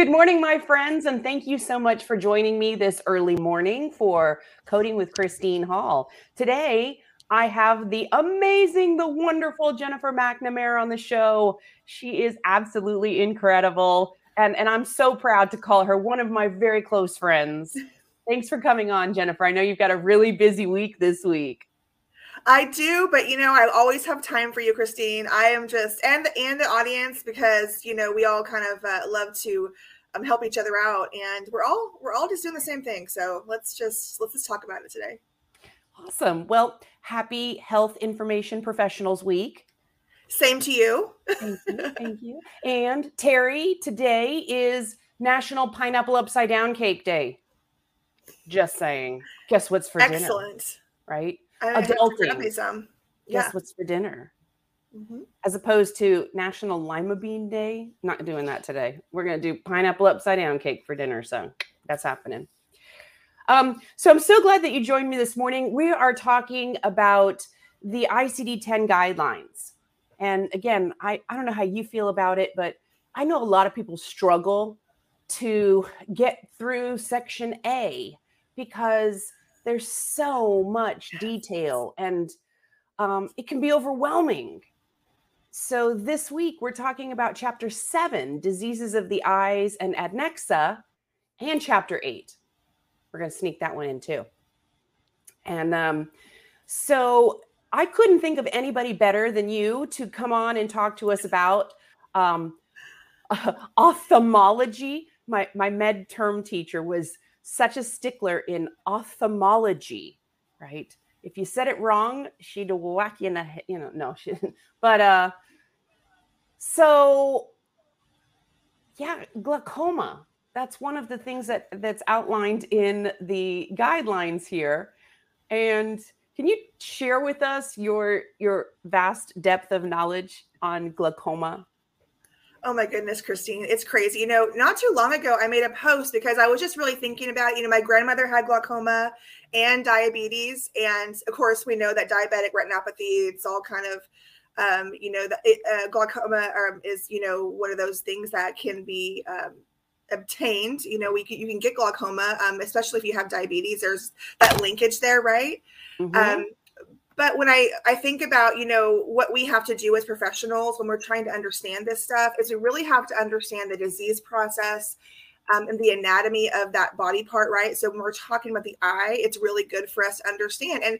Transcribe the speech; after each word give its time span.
Good 0.00 0.10
morning, 0.10 0.40
my 0.40 0.58
friends, 0.58 1.04
and 1.04 1.22
thank 1.22 1.46
you 1.46 1.58
so 1.58 1.78
much 1.78 2.04
for 2.04 2.16
joining 2.16 2.58
me 2.58 2.74
this 2.74 3.02
early 3.04 3.36
morning 3.36 3.90
for 3.90 4.40
Coding 4.64 4.96
with 4.96 5.12
Christine 5.12 5.62
Hall. 5.62 6.08
Today, 6.34 7.00
I 7.28 7.48
have 7.48 7.90
the 7.90 8.08
amazing, 8.12 8.96
the 8.96 9.06
wonderful 9.06 9.74
Jennifer 9.74 10.10
McNamara 10.10 10.80
on 10.80 10.88
the 10.88 10.96
show. 10.96 11.60
She 11.84 12.22
is 12.22 12.38
absolutely 12.46 13.20
incredible. 13.20 14.16
And, 14.38 14.56
and 14.56 14.70
I'm 14.70 14.86
so 14.86 15.14
proud 15.14 15.50
to 15.50 15.58
call 15.58 15.84
her 15.84 15.98
one 15.98 16.18
of 16.18 16.30
my 16.30 16.48
very 16.48 16.80
close 16.80 17.18
friends. 17.18 17.76
Thanks 18.26 18.48
for 18.48 18.58
coming 18.58 18.90
on, 18.90 19.12
Jennifer. 19.12 19.44
I 19.44 19.50
know 19.50 19.60
you've 19.60 19.76
got 19.76 19.90
a 19.90 19.98
really 19.98 20.32
busy 20.32 20.64
week 20.64 20.98
this 20.98 21.26
week. 21.26 21.66
I 22.46 22.66
do, 22.66 23.08
but 23.10 23.28
you 23.28 23.38
know, 23.38 23.52
I 23.52 23.68
always 23.72 24.04
have 24.06 24.22
time 24.22 24.52
for 24.52 24.60
you, 24.60 24.74
Christine. 24.74 25.26
I 25.30 25.44
am 25.44 25.68
just 25.68 26.02
and 26.04 26.26
and 26.38 26.60
the 26.60 26.64
audience 26.64 27.22
because 27.22 27.84
you 27.84 27.94
know 27.94 28.12
we 28.12 28.24
all 28.24 28.42
kind 28.42 28.64
of 28.72 28.84
uh, 28.84 29.00
love 29.08 29.34
to 29.40 29.70
um, 30.14 30.24
help 30.24 30.44
each 30.44 30.58
other 30.58 30.72
out, 30.82 31.08
and 31.14 31.48
we're 31.52 31.64
all 31.64 31.98
we're 32.02 32.14
all 32.14 32.28
just 32.28 32.42
doing 32.42 32.54
the 32.54 32.60
same 32.60 32.82
thing. 32.82 33.08
So 33.08 33.44
let's 33.46 33.76
just 33.76 34.20
let's 34.20 34.32
just 34.32 34.46
talk 34.46 34.64
about 34.64 34.82
it 34.84 34.90
today. 34.90 35.18
Awesome. 35.98 36.46
Well, 36.46 36.80
happy 37.02 37.56
Health 37.56 37.96
Information 37.98 38.62
Professionals 38.62 39.22
Week. 39.22 39.66
Same 40.28 40.60
to 40.60 40.72
you. 40.72 41.10
thank 41.28 41.58
you. 41.66 41.92
Thank 41.98 42.22
you. 42.22 42.40
And 42.64 43.10
Terry, 43.16 43.78
today 43.82 44.38
is 44.38 44.96
National 45.18 45.68
Pineapple 45.68 46.16
Upside 46.16 46.48
Down 46.48 46.72
Cake 46.72 47.04
Day. 47.04 47.40
Just 48.48 48.78
saying. 48.78 49.22
Guess 49.48 49.70
what's 49.70 49.88
for 49.88 50.00
Excellent. 50.00 50.20
dinner? 50.20 50.54
Excellent. 50.54 50.80
Right? 51.06 51.38
I 51.62 51.82
Adulting. 51.82 52.52
Some. 52.52 52.88
Guess 53.28 53.54
what's 53.54 53.72
for 53.72 53.84
dinner? 53.84 54.32
Mm-hmm. 54.96 55.20
As 55.44 55.54
opposed 55.54 55.96
to 55.98 56.26
National 56.34 56.80
Lima 56.80 57.14
Bean 57.16 57.48
Day. 57.48 57.90
Not 58.02 58.24
doing 58.24 58.46
that 58.46 58.64
today. 58.64 58.98
We're 59.12 59.24
going 59.24 59.40
to 59.40 59.52
do 59.52 59.60
pineapple 59.64 60.06
upside 60.06 60.38
down 60.38 60.58
cake 60.58 60.82
for 60.86 60.94
dinner. 60.94 61.22
So 61.22 61.52
that's 61.86 62.02
happening. 62.02 62.48
Um, 63.48 63.80
so 63.96 64.10
I'm 64.10 64.20
so 64.20 64.40
glad 64.42 64.62
that 64.62 64.72
you 64.72 64.84
joined 64.84 65.08
me 65.08 65.16
this 65.16 65.36
morning. 65.36 65.72
We 65.72 65.90
are 65.90 66.14
talking 66.14 66.76
about 66.82 67.46
the 67.82 68.06
ICD 68.10 68.62
10 68.64 68.86
guidelines. 68.86 69.72
And 70.18 70.48
again, 70.52 70.92
I, 71.00 71.20
I 71.28 71.36
don't 71.36 71.46
know 71.46 71.52
how 71.52 71.62
you 71.62 71.82
feel 71.82 72.08
about 72.08 72.38
it, 72.38 72.50
but 72.54 72.76
I 73.14 73.24
know 73.24 73.42
a 73.42 73.44
lot 73.44 73.66
of 73.66 73.74
people 73.74 73.96
struggle 73.96 74.78
to 75.28 75.86
get 76.12 76.48
through 76.58 76.98
section 76.98 77.56
A 77.64 78.16
because 78.56 79.32
there's 79.64 79.88
so 79.88 80.62
much 80.64 81.10
detail 81.20 81.94
and 81.98 82.30
um, 82.98 83.30
it 83.36 83.48
can 83.48 83.60
be 83.60 83.72
overwhelming. 83.72 84.60
So 85.50 85.94
this 85.94 86.30
week 86.30 86.56
we're 86.60 86.70
talking 86.70 87.12
about 87.12 87.34
chapter 87.34 87.70
seven, 87.70 88.40
diseases 88.40 88.94
of 88.94 89.08
the 89.08 89.24
eyes 89.24 89.76
and 89.76 89.94
adnexa, 89.96 90.82
and 91.40 91.60
chapter 91.60 92.00
eight, 92.04 92.34
we're 93.12 93.20
going 93.20 93.30
to 93.30 93.36
sneak 93.36 93.60
that 93.60 93.74
one 93.74 93.86
in 93.86 94.00
too. 94.00 94.24
And 95.46 95.74
um, 95.74 96.10
so 96.66 97.40
I 97.72 97.86
couldn't 97.86 98.20
think 98.20 98.38
of 98.38 98.48
anybody 98.52 98.92
better 98.92 99.32
than 99.32 99.48
you 99.48 99.86
to 99.92 100.06
come 100.06 100.32
on 100.32 100.56
and 100.56 100.68
talk 100.68 100.96
to 100.98 101.10
us 101.10 101.24
about 101.24 101.72
um, 102.14 102.58
uh, 103.30 103.52
ophthalmology. 103.76 105.08
My 105.26 105.48
my 105.54 105.70
med 105.70 106.08
term 106.08 106.42
teacher 106.42 106.82
was 106.82 107.16
such 107.42 107.76
a 107.76 107.82
stickler 107.82 108.38
in 108.40 108.68
ophthalmology, 108.86 110.18
right? 110.60 110.94
If 111.22 111.36
you 111.36 111.44
said 111.44 111.68
it 111.68 111.78
wrong, 111.78 112.28
she'd 112.38 112.70
whack 112.70 113.20
you 113.20 113.28
in 113.28 113.34
the 113.34 113.46
you 113.68 113.78
know 113.78 113.90
no 113.94 114.14
she 114.16 114.32
didn't. 114.32 114.54
but 114.80 115.00
uh 115.00 115.30
so 116.58 117.48
yeah 118.96 119.24
glaucoma 119.42 120.26
that's 120.54 120.80
one 120.80 120.96
of 120.96 121.08
the 121.08 121.16
things 121.16 121.46
that 121.46 121.68
that's 121.80 122.02
outlined 122.06 122.64
in 122.64 123.12
the 123.22 123.70
guidelines 123.74 124.46
here 124.46 124.90
and 125.48 126.00
can 126.36 126.46
you 126.46 126.56
share 126.78 127.20
with 127.20 127.42
us 127.42 127.78
your 127.78 128.22
your 128.38 128.66
vast 128.84 129.32
depth 129.40 129.72
of 129.72 129.84
knowledge 129.84 130.46
on 130.60 130.90
glaucoma 130.90 131.66
Oh 132.62 132.74
my 132.74 132.84
goodness, 132.84 133.22
Christine, 133.22 133.64
it's 133.64 133.84
crazy. 133.84 134.18
You 134.18 134.26
know, 134.26 134.50
not 134.54 134.76
too 134.76 134.92
long 134.94 135.14
ago, 135.14 135.38
I 135.40 135.48
made 135.48 135.62
a 135.62 135.70
post 135.70 136.12
because 136.12 136.36
I 136.36 136.46
was 136.46 136.60
just 136.60 136.76
really 136.76 136.94
thinking 136.94 137.30
about, 137.30 137.56
you 137.56 137.62
know, 137.62 137.70
my 137.70 137.80
grandmother 137.80 138.26
had 138.26 138.44
glaucoma 138.44 139.12
and 139.54 139.82
diabetes, 139.82 140.68
and 140.78 141.14
of 141.26 141.34
course, 141.34 141.64
we 141.64 141.74
know 141.74 141.94
that 141.94 142.10
diabetic 142.10 142.50
retinopathy. 142.52 143.28
It's 143.28 143.46
all 143.46 143.62
kind 143.62 143.86
of, 143.86 144.02
um, 144.58 144.92
you 145.00 145.10
know, 145.10 145.26
the 145.26 145.38
uh, 145.72 145.88
glaucoma 145.88 146.50
um, 146.54 146.82
is, 146.84 147.06
you 147.08 147.20
know, 147.20 147.46
one 147.46 147.70
of 147.70 147.78
those 147.78 148.00
things 148.00 148.30
that 148.32 148.58
can 148.58 148.84
be 148.84 149.24
um, 149.26 149.54
obtained. 150.12 150.84
You 150.84 150.98
know, 150.98 151.12
we 151.12 151.24
can, 151.24 151.38
you 151.38 151.46
can 151.46 151.60
get 151.60 151.76
glaucoma, 151.76 152.36
um, 152.46 152.60
especially 152.60 152.98
if 152.98 153.04
you 153.04 153.14
have 153.14 153.30
diabetes. 153.30 153.80
There's 153.80 154.12
that 154.38 154.60
linkage 154.60 155.00
there, 155.00 155.22
right? 155.22 155.62
Mm-hmm. 155.98 156.14
Um, 156.14 156.46
but 157.20 157.36
when 157.36 157.50
I, 157.50 157.68
I 157.84 157.96
think 157.96 158.22
about 158.22 158.56
you 158.56 158.64
know 158.64 159.02
what 159.04 159.30
we 159.30 159.44
have 159.44 159.66
to 159.66 159.74
do 159.74 159.94
as 159.94 160.06
professionals 160.06 160.78
when 160.78 160.88
we're 160.88 160.96
trying 160.96 161.26
to 161.26 161.30
understand 161.30 161.84
this 161.84 162.02
stuff 162.02 162.32
is 162.40 162.48
we 162.48 162.56
really 162.56 162.82
have 162.84 163.06
to 163.08 163.14
understand 163.14 163.70
the 163.70 163.76
disease 163.76 164.22
process 164.22 164.96
um, 165.54 165.68
and 165.68 165.78
the 165.78 165.90
anatomy 165.90 166.50
of 166.56 166.72
that 166.72 166.96
body 166.96 167.22
part 167.22 167.50
right 167.52 167.76
so 167.76 167.90
when 167.90 167.98
we're 167.98 168.10
talking 168.14 168.52
about 168.52 168.64
the 168.64 168.76
eye 168.80 169.18
it's 169.18 169.36
really 169.36 169.64
good 169.64 169.90
for 169.90 170.02
us 170.02 170.16
to 170.16 170.28
understand 170.28 170.82
and 170.82 170.98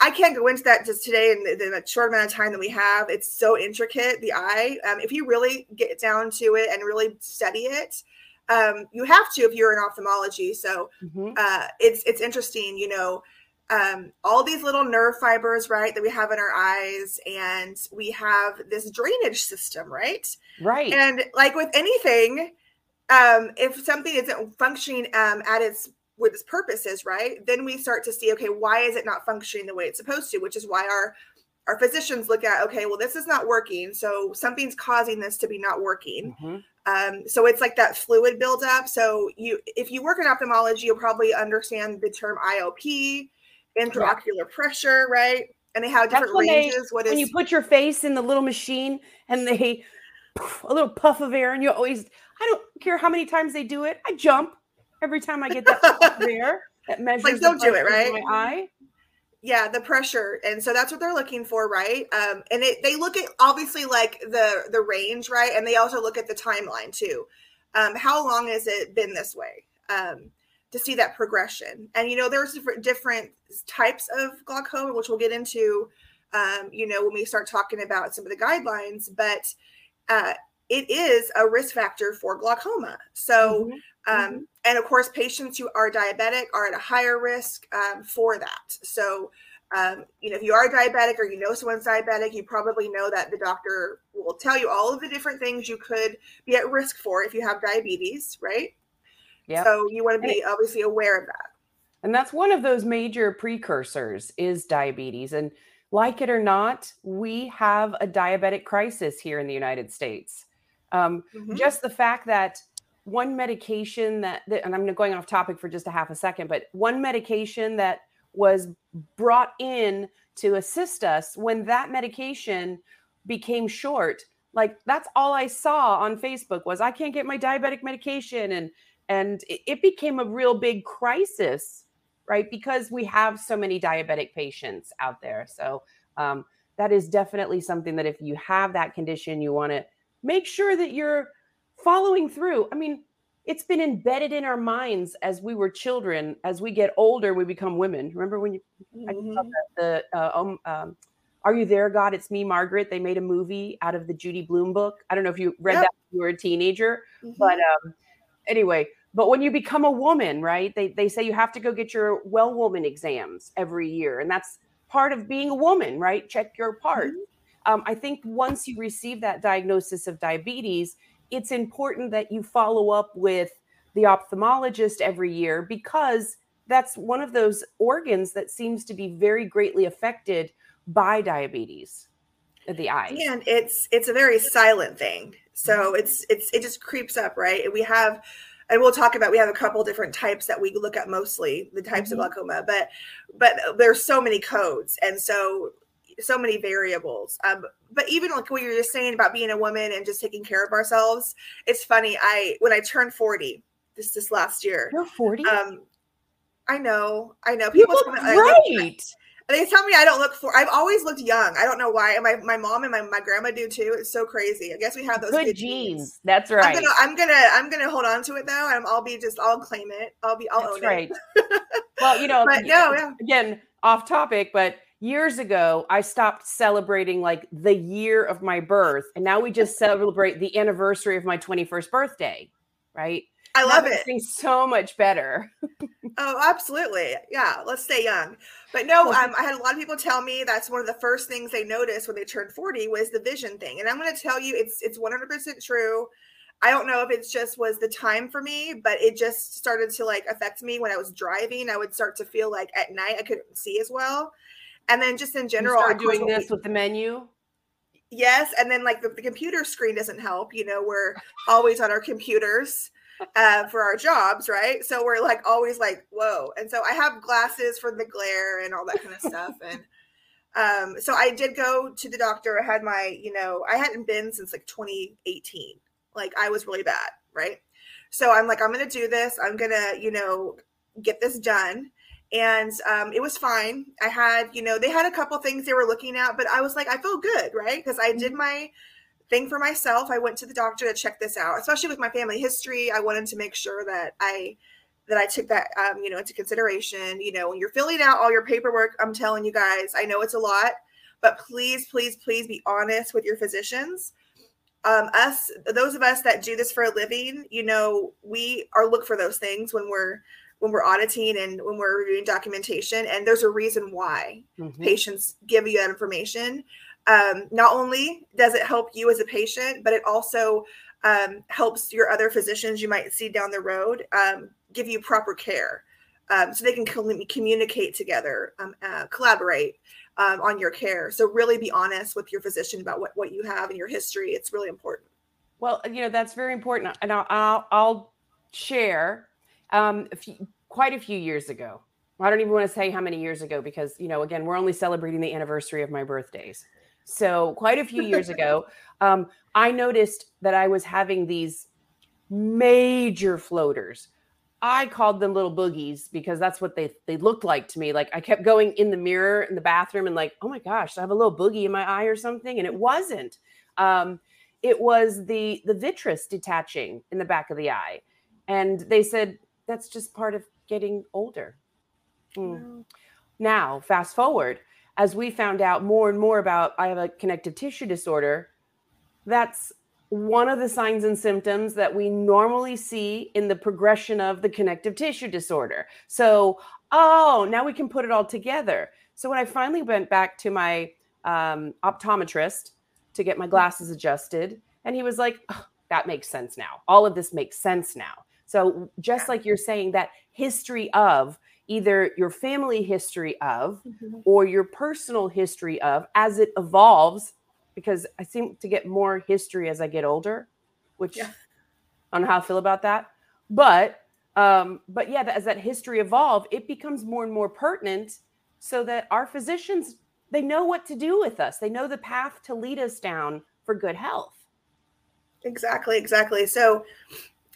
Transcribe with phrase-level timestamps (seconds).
[0.00, 2.60] I can't go into that just today in the, the, short amount of time that
[2.60, 3.10] we have.
[3.10, 4.78] It's so intricate, the eye.
[4.88, 8.04] Um, if you really get down to it and really study it,
[8.48, 10.54] um, you have to if you're in ophthalmology.
[10.54, 11.32] So mm-hmm.
[11.36, 13.24] uh, it's it's interesting, you know,
[13.70, 18.10] um, all these little nerve fibers, right, that we have in our eyes, and we
[18.12, 20.26] have this drainage system, right?
[20.60, 20.92] Right.
[20.92, 22.54] And like with anything,
[23.10, 27.78] um, if something isn't functioning um, at its what its purpose is, right, then we
[27.78, 30.38] start to see, okay, why is it not functioning the way it's supposed to?
[30.38, 31.14] Which is why our
[31.68, 35.46] our physicians look at, okay, well, this is not working, so something's causing this to
[35.46, 36.34] be not working.
[36.40, 36.56] Mm-hmm.
[36.86, 38.88] Um, so it's like that fluid buildup.
[38.88, 43.28] So you, if you work in ophthalmology, you'll probably understand the term IOP
[43.80, 45.46] intraocular pressure, right?
[45.74, 46.74] And they have different ranges.
[46.74, 49.84] They, what is when you put your face in the little machine and they
[50.64, 52.04] a little puff of air, and you always
[52.40, 54.00] I don't care how many times they do it.
[54.06, 54.54] I jump
[55.02, 57.24] every time I get that puff of air that measures.
[57.24, 58.12] Like don't do it, right?
[58.12, 58.68] My eye.
[59.40, 62.06] Yeah, the pressure, and so that's what they're looking for, right?
[62.12, 65.52] Um, and it, they look at obviously like the the range, right?
[65.54, 67.26] And they also look at the timeline too.
[67.74, 69.64] Um, how long has it been this way?
[69.88, 70.30] Um,
[70.70, 71.88] to see that progression.
[71.94, 73.30] And you know, there's different different
[73.66, 75.88] types of glaucoma, which we'll get into,
[76.32, 79.08] um, you know, when we start talking about some of the guidelines.
[79.14, 79.52] But
[80.08, 80.34] uh,
[80.68, 82.98] it is a risk factor for glaucoma.
[83.14, 83.72] So, mm-hmm.
[84.06, 84.38] Um, mm-hmm.
[84.64, 88.78] and of course, patients who are diabetic are at a higher risk um, for that.
[88.82, 89.30] So.
[89.76, 93.10] Um, you know, if you are diabetic or you know someone's diabetic, you probably know
[93.10, 96.16] that the doctor will tell you all of the different things you could
[96.46, 98.72] be at risk for if you have diabetes, right?
[99.48, 99.64] Yeah.
[99.64, 101.46] So you want to be obviously aware of that.
[102.02, 105.32] And that's one of those major precursors is diabetes.
[105.32, 105.50] And
[105.90, 110.46] like it or not, we have a diabetic crisis here in the United States.
[110.92, 111.56] Um, mm-hmm.
[111.56, 112.62] Just the fact that
[113.04, 116.48] one medication that, that, and I'm going off topic for just a half a second,
[116.48, 118.00] but one medication that
[118.34, 118.68] was
[119.16, 122.78] brought in to assist us when that medication
[123.26, 124.22] became short,
[124.52, 128.70] like that's all I saw on Facebook was I can't get my diabetic medication and
[129.08, 131.84] and it became a real big crisis
[132.28, 135.82] right because we have so many diabetic patients out there so
[136.16, 136.44] um,
[136.76, 139.84] that is definitely something that if you have that condition you want to
[140.22, 141.28] make sure that you're
[141.82, 143.02] following through i mean
[143.44, 147.44] it's been embedded in our minds as we were children as we get older we
[147.44, 148.60] become women remember when you
[148.96, 149.48] mm-hmm.
[149.76, 150.96] the uh, um, um,
[151.44, 154.42] are you there god it's me margaret they made a movie out of the judy
[154.42, 155.82] blume book i don't know if you read yep.
[155.82, 157.32] that when you were a teenager mm-hmm.
[157.38, 157.94] but um,
[158.48, 161.72] anyway but when you become a woman, right, they, they say you have to go
[161.72, 164.20] get your well woman exams every year.
[164.20, 164.58] And that's
[164.88, 166.28] part of being a woman, right?
[166.28, 167.08] Check your part.
[167.08, 167.72] Mm-hmm.
[167.72, 170.96] Um, I think once you receive that diagnosis of diabetes,
[171.30, 173.50] it's important that you follow up with
[173.94, 179.44] the ophthalmologist every year because that's one of those organs that seems to be very
[179.44, 180.52] greatly affected
[180.86, 182.08] by diabetes
[182.76, 187.16] the eyes and it's it's a very silent thing so it's it's it just creeps
[187.16, 188.20] up right we have
[188.70, 191.70] and we'll talk about we have a couple different types that we look at mostly
[191.74, 192.20] the types mm-hmm.
[192.20, 192.88] of glaucoma but
[193.36, 195.70] but there's so many codes and so
[196.20, 197.38] so many variables.
[197.44, 200.44] Um, but even like what you're just saying about being a woman and just taking
[200.44, 201.34] care of ourselves
[201.66, 203.62] it's funny i when i turned 40
[203.96, 205.80] this this last year you're 40 um
[206.68, 209.02] i know i know people you look great
[209.48, 210.54] they tell me I don't look for.
[210.54, 211.56] I've always looked young.
[211.58, 212.18] I don't know why.
[212.20, 213.96] My my mom and my, my grandma do too.
[213.98, 214.74] It's so crazy.
[214.74, 216.00] I guess we have those good, good genes.
[216.00, 216.20] genes.
[216.24, 216.64] That's right.
[216.64, 218.70] I'm gonna I'm gonna I'm gonna hold on to it though.
[218.74, 220.14] And I'll be just I'll claim it.
[220.22, 220.80] I'll be I'll own it.
[220.82, 221.10] That's own right.
[221.36, 221.62] it.
[222.00, 223.12] well, you know, but no, yeah.
[223.22, 229.06] again, off topic, but years ago I stopped celebrating like the year of my birth,
[229.16, 232.50] and now we just celebrate the anniversary of my 21st birthday,
[232.94, 233.22] right?
[233.58, 234.22] I love it.
[234.22, 235.50] So much better.
[236.18, 237.14] oh, absolutely.
[237.30, 238.36] Yeah, let's stay young.
[238.72, 240.96] But no, um, I had a lot of people tell me that's one of the
[241.00, 243.80] first things they noticed when they turned 40 was the vision thing.
[243.80, 246.06] And I'm going to tell you it's it's 100% true.
[246.62, 249.90] I don't know if it's just was the time for me, but it just started
[249.90, 251.70] to like affect me when I was driving.
[251.70, 254.32] I would start to feel like at night I couldn't see as well.
[254.88, 257.26] And then just in general, you doing this with the menu.
[258.10, 260.54] Yes, and then like the, the computer screen doesn't help.
[260.54, 261.14] You know, we're
[261.46, 262.90] always on our computers
[263.36, 264.84] uh, for our jobs, right?
[264.84, 266.52] So we're like always like, whoa.
[266.56, 269.54] And so I have glasses for the glare and all that kind of stuff.
[269.64, 269.80] And
[270.56, 272.60] um, so I did go to the doctor.
[272.60, 275.78] I had my, you know, I hadn't been since like 2018.
[276.14, 277.58] Like I was really bad, right?
[278.10, 279.38] So I'm like, I'm gonna do this.
[279.42, 280.56] I'm gonna, you know,
[281.02, 281.90] get this done.
[282.32, 283.86] And um, it was fine.
[284.02, 286.60] I had, you know, they had a couple things they were looking at, but I
[286.60, 287.82] was like, I feel good, right?
[287.82, 288.38] Because I did mm-hmm.
[288.38, 288.70] my
[289.30, 290.10] thing for myself.
[290.10, 292.90] I went to the doctor to check this out, especially with my family history.
[292.90, 294.56] I wanted to make sure that I
[295.08, 297.20] that I took that um, you know into consideration.
[297.20, 300.20] You know, when you're filling out all your paperwork, I'm telling you guys, I know
[300.22, 300.72] it's a lot,
[301.20, 304.12] but please, please, please be honest with your physicians.
[304.84, 308.88] Um, us, those of us that do this for a living, you know, we are
[308.88, 310.20] look for those things when we're
[310.60, 314.82] when we're auditing and when we're reviewing documentation, and there's a reason why mm-hmm.
[314.82, 316.64] patients give you that information
[317.08, 320.64] um, not only does it help you as a patient, but it also
[321.04, 325.34] um, helps your other physicians you might see down the road um, give you proper
[325.34, 325.84] care
[326.30, 329.76] um, so they can communicate together, um, uh, collaborate
[330.18, 331.10] um, on your care.
[331.10, 334.32] So, really be honest with your physician about what, what you have in your history.
[334.32, 335.08] It's really important.
[335.60, 336.96] Well, you know, that's very important.
[337.00, 338.12] And I'll, I'll, I'll
[338.52, 339.28] share
[339.70, 341.80] a few, quite a few years ago.
[342.20, 344.56] I don't even want to say how many years ago because, you know, again, we're
[344.56, 346.66] only celebrating the anniversary of my birthdays.
[347.08, 348.66] So, quite a few years ago,
[349.00, 351.68] um, I noticed that I was having these
[352.28, 354.08] major floaters.
[354.60, 357.94] I called them little boogies because that's what they they looked like to me.
[357.94, 360.98] Like I kept going in the mirror in the bathroom and like, oh my gosh,
[360.98, 363.38] I have a little boogie in my eye or something, and it wasn't.
[363.78, 364.20] Um,
[364.62, 368.02] it was the the vitreous detaching in the back of the eye,
[368.48, 371.56] and they said that's just part of getting older.
[372.36, 372.84] Mm.
[373.38, 374.58] Now, fast forward,
[374.98, 378.50] as we found out more and more about I have a connective tissue disorder,
[379.24, 379.72] that's
[380.10, 384.48] one of the signs and symptoms that we normally see in the progression of the
[384.48, 385.86] connective tissue disorder.
[386.08, 386.58] So,
[386.92, 388.90] oh, now we can put it all together.
[389.14, 390.90] So, when I finally went back to my
[391.24, 392.70] um, optometrist
[393.14, 396.82] to get my glasses adjusted, and he was like, oh, that makes sense now.
[396.88, 398.24] All of this makes sense now.
[398.46, 404.20] So, just like you're saying, that history of either your family history of mm-hmm.
[404.24, 407.34] or your personal history of as it evolves
[407.74, 410.48] because i seem to get more history as i get older
[410.96, 411.30] which yeah.
[412.12, 413.10] i don't know how i feel about that
[413.50, 414.00] but
[414.36, 418.18] um but yeah as that history evolve it becomes more and more pertinent
[418.58, 419.96] so that our physicians
[420.30, 423.42] they know what to do with us they know the path to lead us down
[423.64, 424.38] for good health
[425.44, 426.46] Exactly, exactly.
[426.46, 426.84] So,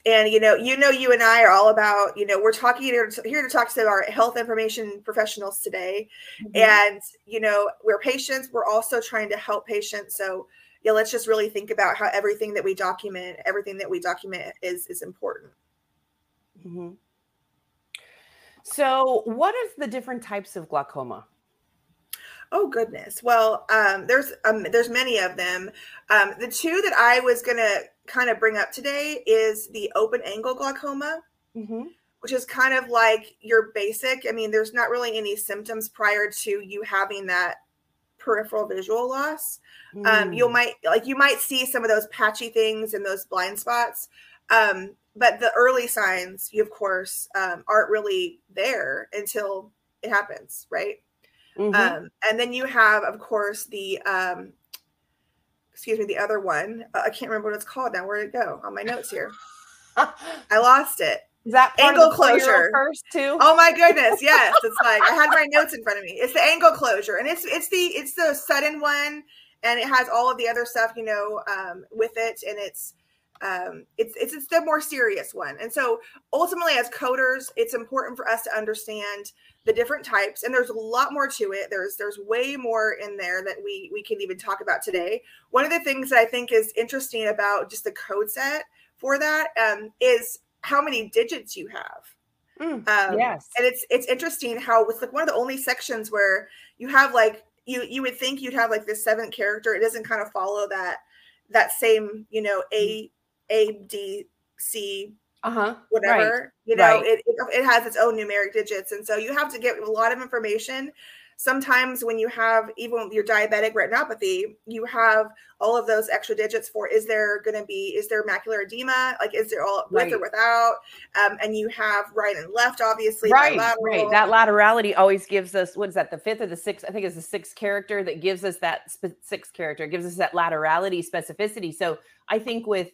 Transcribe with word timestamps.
and 0.05 0.29
you 0.29 0.41
know, 0.41 0.55
you 0.55 0.77
know, 0.77 0.91
you 0.91 1.13
and 1.13 1.23
I 1.23 1.43
are 1.45 1.51
all 1.51 1.69
about, 1.69 2.17
you 2.17 2.27
know, 2.27 2.41
we're 2.41 2.53
talking 2.53 2.83
here 2.83 3.07
to, 3.09 3.23
here 3.25 3.43
to 3.43 3.49
talk 3.49 3.73
to 3.75 3.83
our 3.83 4.03
health 4.03 4.37
information 4.37 5.01
professionals 5.05 5.61
today, 5.61 6.09
mm-hmm. 6.43 6.57
and 6.57 7.01
you 7.27 7.41
know, 7.41 7.71
we're 7.85 7.99
patients. 7.99 8.49
We're 8.53 8.67
also 8.67 9.01
trying 9.01 9.29
to 9.31 9.37
help 9.37 9.67
patients. 9.67 10.17
So, 10.17 10.49
yeah, 10.83 10.93
let's 10.93 11.11
just 11.11 11.29
really 11.29 11.49
think 11.49 11.71
about 11.71 11.97
how 11.97 12.09
everything 12.13 12.53
that 12.55 12.65
we 12.65 12.75
document, 12.75 13.39
everything 13.47 13.79
that 13.79 13.89
we 13.89 14.01
document, 14.01 14.55
is 14.61 14.87
is 14.89 15.03
important. 15.03 15.53
Mm-hmm. 16.67 16.91
So, 18.65 19.23
what 19.25 19.55
is 19.67 19.73
the 19.79 19.87
different 19.87 20.23
types 20.23 20.57
of 20.57 20.69
glaucoma? 20.69 21.27
Oh 22.55 22.69
goodness. 22.69 23.23
Well, 23.23 23.65
um, 23.71 24.07
there's 24.07 24.33
um, 24.45 24.67
there's 24.71 24.91
many 24.91 25.19
of 25.19 25.37
them. 25.37 25.71
Um, 26.11 26.35
the 26.39 26.49
two 26.49 26.83
that 26.83 26.93
I 26.93 27.21
was 27.21 27.41
gonna 27.41 27.79
kind 28.07 28.31
of 28.31 28.41
bring 28.41 28.57
up 28.57 28.73
today 28.73 29.23
is 29.27 29.69
the 29.69 29.91
open 29.95 30.21
angle 30.25 30.55
glaucoma, 30.55 31.21
mm-hmm. 31.57 31.83
which 32.21 32.33
is 32.33 32.45
kind 32.45 32.75
of 32.75 32.89
like 32.89 33.37
your 33.41 33.71
basic. 33.75 34.27
I 34.29 34.33
mean, 34.33 34.51
there's 34.51 34.75
not 34.75 34.91
really 34.91 35.17
any 35.17 35.37
symptoms 35.37 35.89
prior 35.89 36.31
to 36.43 36.51
you 36.51 36.83
having 36.83 37.27
that 37.27 37.57
peripheral 38.19 38.67
visual 38.67 39.09
loss. 39.09 39.61
Mm. 39.95 40.07
Um, 40.07 40.33
you'll 40.33 40.49
mm. 40.49 40.55
might 40.55 40.75
like 40.85 41.07
you 41.07 41.17
might 41.17 41.39
see 41.39 41.67
some 41.67 41.85
of 41.85 41.91
those 41.91 42.07
patchy 42.09 42.49
things 42.49 42.95
and 42.95 43.05
those 43.05 43.25
blind 43.27 43.59
spots. 43.59 44.09
Um, 44.51 44.95
but 45.15 45.41
the 45.41 45.53
early 45.57 45.87
signs, 45.87 46.51
you 46.53 46.63
of 46.63 46.71
course, 46.71 47.29
um, 47.37 47.65
aren't 47.69 47.91
really 47.91 48.41
there 48.55 49.09
until 49.13 49.73
it 50.03 50.11
happens, 50.11 50.67
right? 50.71 50.97
Mm-hmm. 51.59 51.75
Um, 51.75 52.11
and 52.29 52.41
then 52.41 52.53
you 52.53 52.65
have, 52.65 53.03
of 53.05 53.19
course, 53.19 53.67
the 53.67 54.01
um, 54.03 54.53
excuse 55.73 55.99
me, 55.99 56.05
the 56.05 56.19
other 56.19 56.41
one. 56.41 56.85
Uh, 56.95 57.03
I 57.05 57.11
can't 57.11 57.31
remember 57.31 57.49
what 57.49 57.57
it's 57.57 57.65
called 57.65 57.93
now. 57.93 58.07
Where 58.07 58.21
did 58.21 58.29
it 58.29 58.33
go 58.33 58.61
on 58.65 58.75
my 58.75 58.83
notes 58.83 59.11
here? 59.11 59.31
I 59.97 60.59
lost 60.59 61.01
it. 61.01 61.21
Is 61.45 61.53
that 61.53 61.75
angle 61.79 62.11
closure 62.11 62.71
first 62.73 63.05
too? 63.13 63.37
Oh 63.41 63.57
my 63.57 63.73
goodness, 63.73 64.19
yes. 64.23 64.55
It's 64.63 64.77
like 64.85 65.03
I 65.03 65.15
had 65.15 65.29
my 65.31 65.47
notes 65.51 65.75
in 65.75 65.83
front 65.83 65.99
of 65.99 66.05
me. 66.05 66.13
It's 66.13 66.33
the 66.33 66.43
angle 66.43 66.71
closure, 66.71 67.17
and 67.17 67.27
it's 67.27 67.45
it's 67.45 67.69
the 67.69 67.77
it's 67.77 68.15
the 68.15 68.35
sudden 68.35 68.81
one, 68.81 69.25
and 69.65 69.81
it 69.81 69.89
has 69.89 70.09
all 70.09 70.31
of 70.31 70.39
the 70.39 70.49
other 70.49 70.65
stuff 70.65 70.93
you 70.97 71.05
know 71.05 71.43
um, 71.51 71.85
with 71.91 72.13
it, 72.17 72.43
and 72.47 72.59
it's 72.59 72.95
um, 73.43 73.85
it's, 73.99 74.15
it's 74.17 74.33
it's 74.33 74.47
the 74.47 74.61
more 74.65 74.81
serious 74.81 75.35
one. 75.35 75.57
And 75.61 75.73
so 75.73 76.01
ultimately, 76.33 76.75
as 76.75 76.89
coders, 76.91 77.51
it's 77.57 77.75
important 77.75 78.17
for 78.17 78.29
us 78.29 78.43
to 78.45 78.57
understand 78.57 79.33
the 79.65 79.73
different 79.73 80.05
types. 80.05 80.45
And 80.45 80.55
there's 80.55 80.71
a 80.71 80.75
lot 80.75 81.13
more 81.13 81.29
to 81.29 81.53
it. 81.53 81.69
There's 81.69 81.97
there's 81.97 82.19
way 82.19 82.57
more 82.57 82.93
in 83.03 83.17
there 83.17 83.43
that 83.45 83.57
we 83.63 83.91
we 83.93 84.03
can 84.03 84.21
even 84.21 84.39
talk 84.39 84.61
about 84.61 84.83
today. 84.83 85.23
One 85.51 85.65
of 85.65 85.71
the 85.71 85.81
things 85.81 86.11
that 86.11 86.19
I 86.19 86.25
think 86.25 86.53
is 86.53 86.73
interesting 86.77 87.29
about 87.29 87.69
just 87.69 87.85
the 87.85 87.93
code 87.93 88.31
set 88.31 88.65
for 88.97 89.19
that 89.19 89.49
um, 89.61 89.91
is 90.01 90.39
how 90.61 90.81
many 90.81 91.09
digits 91.09 91.57
you 91.57 91.69
have. 91.69 92.05
Mm, 92.61 92.89
um, 92.89 93.19
yes, 93.19 93.49
and 93.59 93.67
it's 93.67 93.85
it's 93.91 94.07
interesting 94.07 94.57
how 94.61 94.85
it's 94.87 95.01
like 95.01 95.13
one 95.13 95.23
of 95.23 95.29
the 95.29 95.35
only 95.35 95.57
sections 95.57 96.13
where 96.13 96.49
you 96.79 96.87
have 96.89 97.13
like 97.13 97.43
you 97.67 97.83
you 97.83 98.03
would 98.03 98.17
think 98.17 98.41
you'd 98.41 98.55
have 98.55 98.71
like 98.71 98.87
this 98.87 99.03
seventh 99.03 99.33
character. 99.33 99.75
It 99.75 99.81
doesn't 99.81 100.07
kind 100.07 100.23
of 100.23 100.31
follow 100.31 100.69
that 100.69 100.99
that 101.51 101.73
same 101.73 102.27
you 102.31 102.41
know 102.41 102.63
a 102.73 103.11
a, 103.53 103.73
D, 103.87 104.27
C, 104.59 105.15
uh-huh. 105.43 105.75
whatever. 105.91 106.31
Right. 106.31 106.43
You 106.65 106.77
know, 106.77 107.01
right. 107.01 107.05
it, 107.05 107.23
it, 107.27 107.65
has 107.65 107.87
its 107.87 107.97
own 107.97 108.17
numeric 108.17 108.53
digits. 108.53 108.93
And 108.93 109.07
so 109.07 109.17
you 109.17 109.35
have 109.37 109.53
to 109.53 109.59
get 109.59 109.79
a 109.79 109.91
lot 109.91 110.13
of 110.13 110.21
information. 110.23 110.93
Sometimes 111.37 112.05
when 112.05 112.19
you 112.19 112.29
have 112.29 112.71
even 112.77 113.11
your 113.11 113.25
diabetic 113.25 113.75
retinopathy, 113.75 114.55
you 114.67 114.85
have 114.85 115.27
all 115.63 115.77
of 115.77 115.87
those 115.87 116.09
extra 116.09 116.35
digits 116.35 116.69
for 116.69 116.89
is 116.89 117.07
there 117.07 117.41
going 117.43 117.59
to 117.59 117.65
be 117.65 117.95
is 117.97 118.09
there 118.09 118.25
macular 118.25 118.65
edema 118.65 119.17
like 119.21 119.35
is 119.35 119.49
there 119.49 119.65
all 119.65 119.85
with 119.91 120.05
right. 120.05 120.13
or 120.13 120.21
without 120.21 120.75
um, 121.15 121.39
and 121.41 121.57
you 121.57 121.69
have 121.69 122.07
right 122.15 122.37
and 122.37 122.53
left 122.53 122.81
obviously 122.81 123.31
right 123.31 123.57
right 123.81 124.11
that 124.11 124.29
laterality 124.29 124.93
always 124.97 125.25
gives 125.25 125.55
us 125.55 125.77
what 125.77 125.89
is 125.89 125.95
that 125.95 126.11
the 126.11 126.19
fifth 126.19 126.41
or 126.41 126.47
the 126.47 126.57
sixth 126.57 126.85
i 126.89 126.93
think 126.93 127.07
it's 127.07 127.15
the 127.15 127.23
sixth 127.23 127.55
character 127.55 128.03
that 128.03 128.21
gives 128.21 128.45
us 128.45 128.59
that 128.59 128.91
sp- 128.91 129.15
sixth 129.23 129.53
character 129.53 129.87
gives 129.87 130.05
us 130.05 130.17
that 130.17 130.33
laterality 130.33 131.09
specificity 131.09 131.73
so 131.73 131.97
i 132.29 132.39
think 132.41 132.67
with 132.67 132.91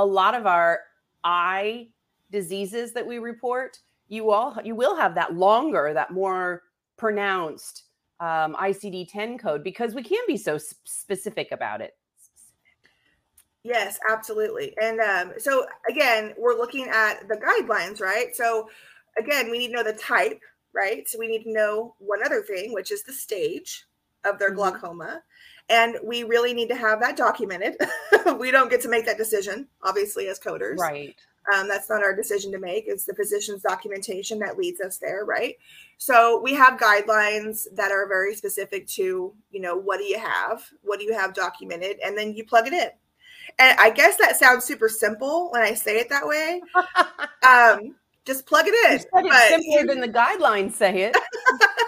a 0.00 0.04
lot 0.04 0.34
of 0.34 0.46
our 0.46 0.80
eye 1.24 1.88
diseases 2.32 2.92
that 2.92 3.06
we 3.06 3.18
report, 3.18 3.78
you 4.08 4.30
all 4.30 4.56
you 4.64 4.74
will 4.74 4.96
have 4.96 5.14
that 5.14 5.34
longer, 5.34 5.92
that 5.92 6.10
more 6.10 6.62
pronounced 6.96 7.84
um, 8.18 8.54
ICD-10 8.54 9.38
code 9.38 9.62
because 9.62 9.94
we 9.94 10.02
can 10.02 10.20
be 10.26 10.36
so 10.36 10.58
specific 10.58 11.52
about 11.52 11.80
it. 11.80 11.96
Yes, 13.62 13.98
absolutely. 14.10 14.74
And 14.82 15.00
um, 15.00 15.32
so 15.36 15.66
again, 15.88 16.32
we're 16.38 16.56
looking 16.56 16.88
at 16.88 17.28
the 17.28 17.36
guidelines, 17.36 18.00
right? 18.00 18.34
So 18.34 18.70
again, 19.18 19.50
we 19.50 19.58
need 19.58 19.68
to 19.68 19.74
know 19.74 19.82
the 19.82 19.92
type, 19.92 20.40
right? 20.74 21.06
So 21.06 21.18
we 21.18 21.28
need 21.28 21.44
to 21.44 21.52
know 21.52 21.94
one 21.98 22.24
other 22.24 22.40
thing, 22.40 22.72
which 22.72 22.90
is 22.90 23.02
the 23.02 23.12
stage 23.12 23.84
of 24.24 24.38
their 24.38 24.50
mm-hmm. 24.50 24.60
And 25.70 25.96
we 26.04 26.24
really 26.24 26.52
need 26.52 26.68
to 26.68 26.74
have 26.74 27.00
that 27.00 27.16
documented. 27.16 27.76
we 28.38 28.50
don't 28.50 28.68
get 28.70 28.82
to 28.82 28.88
make 28.88 29.06
that 29.06 29.16
decision, 29.16 29.68
obviously, 29.82 30.26
as 30.28 30.38
coders. 30.38 30.76
Right. 30.76 31.14
Um, 31.54 31.68
that's 31.68 31.88
not 31.88 32.02
our 32.02 32.14
decision 32.14 32.52
to 32.52 32.58
make. 32.58 32.84
It's 32.86 33.06
the 33.06 33.14
physician's 33.14 33.62
documentation 33.62 34.40
that 34.40 34.58
leads 34.58 34.80
us 34.80 34.98
there, 34.98 35.24
right? 35.24 35.56
So 35.96 36.40
we 36.42 36.54
have 36.54 36.78
guidelines 36.78 37.66
that 37.74 37.92
are 37.92 38.06
very 38.06 38.34
specific 38.34 38.86
to, 38.88 39.32
you 39.50 39.60
know, 39.60 39.76
what 39.76 39.98
do 39.98 40.04
you 40.04 40.18
have? 40.18 40.64
What 40.82 40.98
do 40.98 41.06
you 41.06 41.14
have 41.14 41.32
documented? 41.32 41.98
And 42.04 42.18
then 42.18 42.34
you 42.34 42.44
plug 42.44 42.66
it 42.66 42.72
in. 42.72 42.90
And 43.58 43.78
I 43.80 43.90
guess 43.90 44.16
that 44.18 44.36
sounds 44.36 44.64
super 44.64 44.88
simple 44.88 45.50
when 45.50 45.62
I 45.62 45.74
say 45.74 45.98
it 45.98 46.08
that 46.10 46.26
way. 46.26 46.60
um, 47.46 47.96
just 48.24 48.46
plug 48.46 48.66
it 48.68 48.74
in. 48.74 48.96
It's 48.96 49.48
simpler 49.48 49.86
than 49.86 50.00
the 50.00 50.08
guidelines 50.08 50.72
say 50.72 51.02
it. 51.02 51.16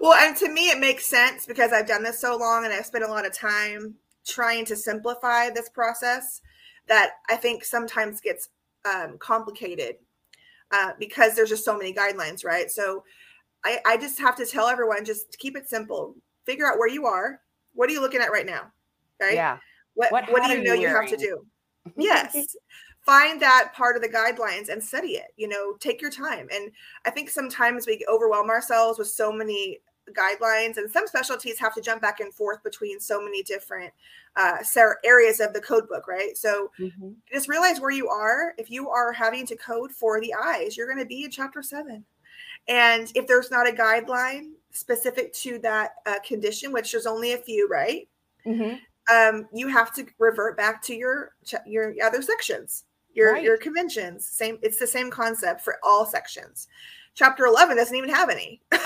well, 0.00 0.14
and 0.14 0.36
to 0.36 0.48
me, 0.48 0.70
it 0.70 0.78
makes 0.78 1.06
sense 1.06 1.46
because 1.46 1.72
I've 1.72 1.86
done 1.86 2.02
this 2.02 2.20
so 2.20 2.36
long 2.36 2.64
and 2.64 2.72
I've 2.72 2.86
spent 2.86 3.04
a 3.04 3.08
lot 3.08 3.26
of 3.26 3.36
time 3.36 3.94
trying 4.26 4.64
to 4.66 4.76
simplify 4.76 5.50
this 5.50 5.68
process 5.68 6.40
that 6.88 7.12
I 7.28 7.36
think 7.36 7.64
sometimes 7.64 8.20
gets 8.20 8.48
um, 8.84 9.18
complicated 9.18 9.96
uh, 10.72 10.92
because 10.98 11.34
there's 11.34 11.48
just 11.48 11.64
so 11.64 11.76
many 11.76 11.92
guidelines, 11.92 12.44
right? 12.44 12.70
So 12.70 13.04
I, 13.64 13.78
I 13.86 13.96
just 13.96 14.18
have 14.18 14.36
to 14.36 14.46
tell 14.46 14.68
everyone 14.68 15.04
just 15.04 15.38
keep 15.38 15.56
it 15.56 15.68
simple. 15.68 16.14
Figure 16.44 16.66
out 16.66 16.78
where 16.78 16.88
you 16.88 17.06
are. 17.06 17.40
What 17.74 17.90
are 17.90 17.92
you 17.92 18.00
looking 18.00 18.20
at 18.20 18.30
right 18.30 18.46
now? 18.46 18.72
Right? 19.20 19.34
Yeah. 19.34 19.58
What, 19.94 20.12
what, 20.12 20.30
what 20.30 20.46
do 20.46 20.56
you 20.56 20.64
know 20.64 20.74
you, 20.74 20.82
you 20.82 20.88
have 20.88 21.08
to 21.08 21.16
do? 21.16 21.44
Yes 21.96 22.56
find 23.06 23.40
that 23.40 23.70
part 23.72 23.94
of 23.94 24.02
the 24.02 24.08
guidelines 24.08 24.68
and 24.68 24.82
study 24.82 25.12
it 25.12 25.28
you 25.36 25.46
know 25.46 25.74
take 25.78 26.02
your 26.02 26.10
time 26.10 26.48
and 26.52 26.70
i 27.06 27.10
think 27.10 27.30
sometimes 27.30 27.86
we 27.86 28.04
overwhelm 28.12 28.50
ourselves 28.50 28.98
with 28.98 29.08
so 29.08 29.32
many 29.32 29.78
guidelines 30.12 30.76
and 30.76 30.90
some 30.90 31.06
specialties 31.06 31.58
have 31.58 31.74
to 31.74 31.80
jump 31.80 32.00
back 32.00 32.20
and 32.20 32.32
forth 32.32 32.62
between 32.62 33.00
so 33.00 33.22
many 33.22 33.42
different 33.42 33.92
uh, 34.36 34.58
areas 35.04 35.40
of 35.40 35.52
the 35.52 35.60
code 35.60 35.88
book 35.88 36.06
right 36.06 36.36
so 36.36 36.70
mm-hmm. 36.78 37.10
just 37.32 37.48
realize 37.48 37.80
where 37.80 37.90
you 37.90 38.08
are 38.08 38.54
if 38.58 38.70
you 38.70 38.88
are 38.88 39.12
having 39.12 39.46
to 39.46 39.56
code 39.56 39.90
for 39.90 40.20
the 40.20 40.32
eyes 40.34 40.76
you're 40.76 40.86
going 40.86 40.98
to 40.98 41.06
be 41.06 41.24
in 41.24 41.30
chapter 41.30 41.62
7 41.62 42.04
and 42.68 43.12
if 43.14 43.26
there's 43.26 43.50
not 43.50 43.68
a 43.68 43.72
guideline 43.72 44.52
specific 44.70 45.32
to 45.32 45.58
that 45.58 45.92
uh, 46.06 46.18
condition 46.26 46.72
which 46.72 46.92
there's 46.92 47.06
only 47.06 47.32
a 47.32 47.38
few 47.38 47.66
right 47.68 48.08
mm-hmm. 48.44 48.76
um, 49.14 49.48
you 49.52 49.68
have 49.68 49.94
to 49.94 50.06
revert 50.18 50.56
back 50.56 50.82
to 50.82 50.94
your 50.94 51.32
your 51.66 51.94
other 52.04 52.22
sections 52.22 52.84
your 53.14 53.32
right. 53.32 53.42
your 53.42 53.56
conventions 53.56 54.28
same 54.28 54.58
it's 54.62 54.78
the 54.78 54.86
same 54.86 55.10
concept 55.10 55.62
for 55.62 55.78
all 55.82 56.04
sections 56.06 56.68
chapter 57.16 57.46
11 57.46 57.76
doesn't 57.76 57.96
even 57.96 58.10
have 58.10 58.30
any. 58.30 58.60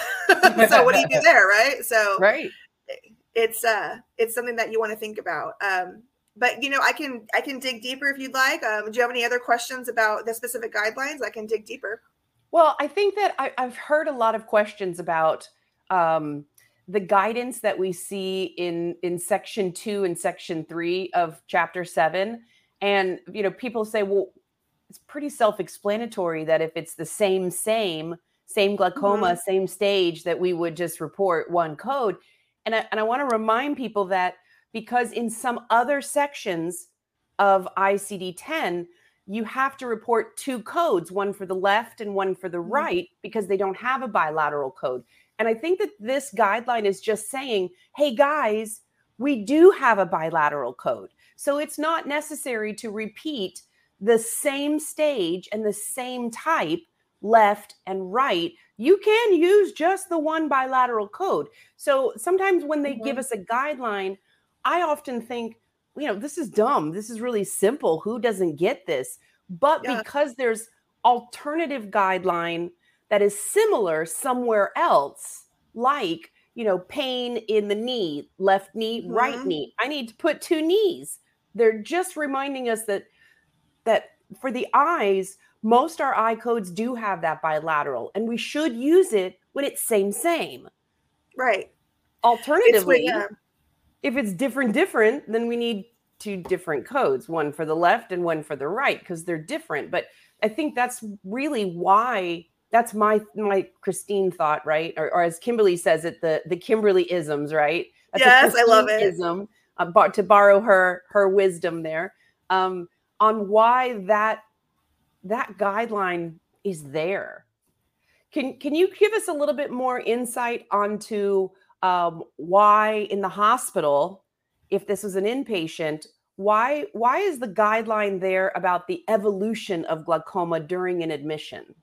So 0.68 0.84
what 0.84 0.94
do 0.94 1.00
you 1.00 1.08
do 1.08 1.20
there 1.22 1.48
right? 1.48 1.84
So 1.84 2.16
right. 2.20 2.48
it's 3.34 3.64
uh 3.64 3.96
it's 4.16 4.32
something 4.32 4.54
that 4.56 4.70
you 4.70 4.78
want 4.78 4.92
to 4.92 4.96
think 4.96 5.18
about. 5.18 5.54
Um 5.60 6.04
but 6.36 6.62
you 6.62 6.70
know 6.70 6.78
i 6.84 6.92
can 6.92 7.26
i 7.34 7.40
can 7.40 7.58
dig 7.58 7.82
deeper 7.82 8.08
if 8.08 8.18
you'd 8.18 8.32
like. 8.32 8.62
Um, 8.62 8.90
do 8.90 8.96
you 8.96 9.02
have 9.02 9.10
any 9.10 9.24
other 9.24 9.40
questions 9.40 9.88
about 9.88 10.26
the 10.26 10.32
specific 10.32 10.72
guidelines? 10.72 11.18
I 11.26 11.30
can 11.30 11.46
dig 11.46 11.66
deeper. 11.66 12.02
Well 12.52 12.76
i 12.78 12.86
think 12.86 13.16
that 13.16 13.34
I, 13.40 13.52
have 13.58 13.76
heard 13.76 14.06
a 14.06 14.12
lot 14.12 14.36
of 14.36 14.46
questions 14.46 15.00
about 15.00 15.48
um, 15.90 16.44
the 16.86 17.00
guidance 17.00 17.60
that 17.60 17.78
we 17.78 17.92
see 17.92 18.54
in 18.56 18.94
in 19.02 19.18
section 19.18 19.72
two 19.72 20.04
and 20.04 20.16
section 20.16 20.64
three 20.64 21.10
of 21.14 21.42
chapter 21.48 21.84
seven. 21.84 22.42
And 22.80 23.18
you 23.32 23.42
know, 23.42 23.50
people 23.50 23.84
say, 23.84 24.02
well, 24.02 24.28
it's 24.90 24.98
pretty 24.98 25.28
self-explanatory 25.28 26.42
that 26.44 26.60
if 26.60 26.72
it's 26.74 26.94
the 26.94 27.06
same, 27.06 27.48
same, 27.48 28.16
same 28.46 28.74
glaucoma, 28.74 29.28
mm-hmm. 29.28 29.50
same 29.50 29.66
stage, 29.68 30.24
that 30.24 30.38
we 30.38 30.52
would 30.52 30.76
just 30.76 31.00
report 31.00 31.48
one 31.48 31.76
code. 31.76 32.16
And 32.66 32.74
I, 32.74 32.84
and 32.90 32.98
I 32.98 33.04
want 33.04 33.20
to 33.20 33.36
remind 33.36 33.76
people 33.76 34.04
that 34.06 34.34
because 34.72 35.12
in 35.12 35.30
some 35.30 35.60
other 35.70 36.02
sections 36.02 36.88
of 37.38 37.68
ICD 37.78 38.34
10, 38.36 38.88
you 39.28 39.44
have 39.44 39.76
to 39.76 39.86
report 39.86 40.36
two 40.36 40.60
codes, 40.60 41.12
one 41.12 41.32
for 41.32 41.46
the 41.46 41.54
left 41.54 42.00
and 42.00 42.12
one 42.12 42.34
for 42.34 42.48
the 42.48 42.58
mm-hmm. 42.58 42.72
right, 42.72 43.08
because 43.22 43.46
they 43.46 43.56
don't 43.56 43.76
have 43.76 44.02
a 44.02 44.08
bilateral 44.08 44.72
code. 44.72 45.04
And 45.38 45.46
I 45.46 45.54
think 45.54 45.78
that 45.78 45.90
this 46.00 46.34
guideline 46.36 46.84
is 46.84 47.00
just 47.00 47.30
saying, 47.30 47.70
hey, 47.94 48.12
guys, 48.12 48.80
we 49.18 49.44
do 49.44 49.70
have 49.70 50.00
a 50.00 50.06
bilateral 50.06 50.74
code. 50.74 51.10
So 51.36 51.58
it's 51.58 51.78
not 51.78 52.08
necessary 52.08 52.74
to 52.74 52.90
repeat 52.90 53.62
the 54.00 54.18
same 54.18 54.78
stage 54.78 55.48
and 55.52 55.64
the 55.64 55.72
same 55.72 56.30
type 56.30 56.80
left 57.22 57.74
and 57.86 58.12
right. 58.12 58.52
You 58.76 58.98
can 59.04 59.34
use 59.34 59.72
just 59.72 60.08
the 60.08 60.18
one 60.18 60.48
bilateral 60.48 61.08
code. 61.08 61.48
So 61.76 62.12
sometimes 62.16 62.64
when 62.64 62.82
they 62.82 62.94
mm-hmm. 62.94 63.04
give 63.04 63.18
us 63.18 63.30
a 63.30 63.38
guideline, 63.38 64.16
I 64.64 64.82
often 64.82 65.20
think, 65.20 65.56
you 65.96 66.06
know, 66.06 66.14
this 66.14 66.38
is 66.38 66.48
dumb. 66.48 66.92
This 66.92 67.10
is 67.10 67.20
really 67.20 67.44
simple. 67.44 68.00
Who 68.00 68.18
doesn't 68.18 68.56
get 68.56 68.86
this? 68.86 69.18
But 69.50 69.82
yeah. 69.84 69.98
because 69.98 70.34
there's 70.34 70.68
alternative 71.04 71.86
guideline 71.86 72.70
that 73.10 73.22
is 73.22 73.38
similar 73.38 74.06
somewhere 74.06 74.70
else, 74.76 75.46
like, 75.74 76.32
you 76.54 76.64
know, 76.64 76.78
pain 76.78 77.36
in 77.36 77.68
the 77.68 77.74
knee, 77.74 78.30
left 78.38 78.74
knee, 78.74 79.02
mm-hmm. 79.02 79.12
right 79.12 79.44
knee. 79.44 79.74
I 79.78 79.88
need 79.88 80.08
to 80.08 80.14
put 80.14 80.40
two 80.40 80.62
knees. 80.62 81.18
They're 81.54 81.82
just 81.82 82.16
reminding 82.16 82.68
us 82.68 82.84
that 82.84 83.04
that 83.90 84.10
for 84.40 84.52
the 84.52 84.66
eyes, 84.72 85.36
most 85.62 86.00
our 86.00 86.14
eye 86.14 86.36
codes 86.36 86.70
do 86.70 86.94
have 86.94 87.20
that 87.22 87.42
bilateral, 87.42 88.10
and 88.14 88.28
we 88.28 88.36
should 88.36 88.74
use 88.74 89.12
it 89.12 89.38
when 89.52 89.64
it's 89.64 89.82
same 89.82 90.12
same. 90.12 90.68
Right. 91.36 91.70
Alternatively, 92.22 93.06
it's 93.06 93.12
when, 93.12 93.26
if 94.02 94.16
it's 94.16 94.32
different 94.32 94.72
different, 94.72 95.30
then 95.30 95.48
we 95.48 95.56
need 95.56 95.86
two 96.18 96.36
different 96.36 96.86
codes, 96.86 97.28
one 97.28 97.52
for 97.52 97.64
the 97.64 97.74
left 97.74 98.12
and 98.12 98.22
one 98.22 98.42
for 98.42 98.56
the 98.56 98.68
right, 98.68 99.00
because 99.00 99.24
they're 99.24 99.42
different. 99.42 99.90
But 99.90 100.06
I 100.42 100.48
think 100.48 100.74
that's 100.74 101.04
really 101.24 101.64
why 101.64 102.46
that's 102.70 102.94
my 102.94 103.20
my 103.34 103.68
Christine 103.80 104.30
thought, 104.30 104.64
right? 104.64 104.94
Or, 104.96 105.12
or 105.12 105.22
as 105.22 105.38
Kimberly 105.38 105.76
says 105.76 106.04
it, 106.04 106.20
the 106.20 106.42
the 106.46 106.56
Kimberly 106.56 107.10
isms, 107.10 107.52
right? 107.52 107.86
That's 108.12 108.24
yes, 108.24 108.54
I 108.56 108.64
love 108.64 108.88
it. 108.88 109.02
Ism, 109.02 109.48
uh, 109.78 110.08
to 110.08 110.22
borrow 110.22 110.60
her 110.60 111.02
her 111.08 111.28
wisdom 111.28 111.82
there 111.82 112.14
um, 112.50 112.88
on 113.20 113.48
why 113.48 113.98
that 114.06 114.42
that 115.24 115.56
guideline 115.58 116.34
is 116.64 116.84
there. 116.84 117.46
Can 118.32 118.58
can 118.58 118.74
you 118.74 118.92
give 118.94 119.12
us 119.12 119.28
a 119.28 119.32
little 119.32 119.54
bit 119.54 119.70
more 119.70 120.00
insight 120.00 120.66
onto 120.70 121.50
um, 121.82 122.24
why 122.36 123.08
in 123.10 123.20
the 123.20 123.28
hospital, 123.28 124.24
if 124.70 124.86
this 124.86 125.02
was 125.02 125.16
an 125.16 125.24
inpatient, 125.24 126.06
why 126.36 126.86
why 126.92 127.18
is 127.18 127.38
the 127.38 127.48
guideline 127.48 128.20
there 128.20 128.52
about 128.54 128.86
the 128.86 129.04
evolution 129.08 129.84
of 129.86 130.04
glaucoma 130.04 130.60
during 130.60 131.02
an 131.02 131.10
admission? 131.10 131.74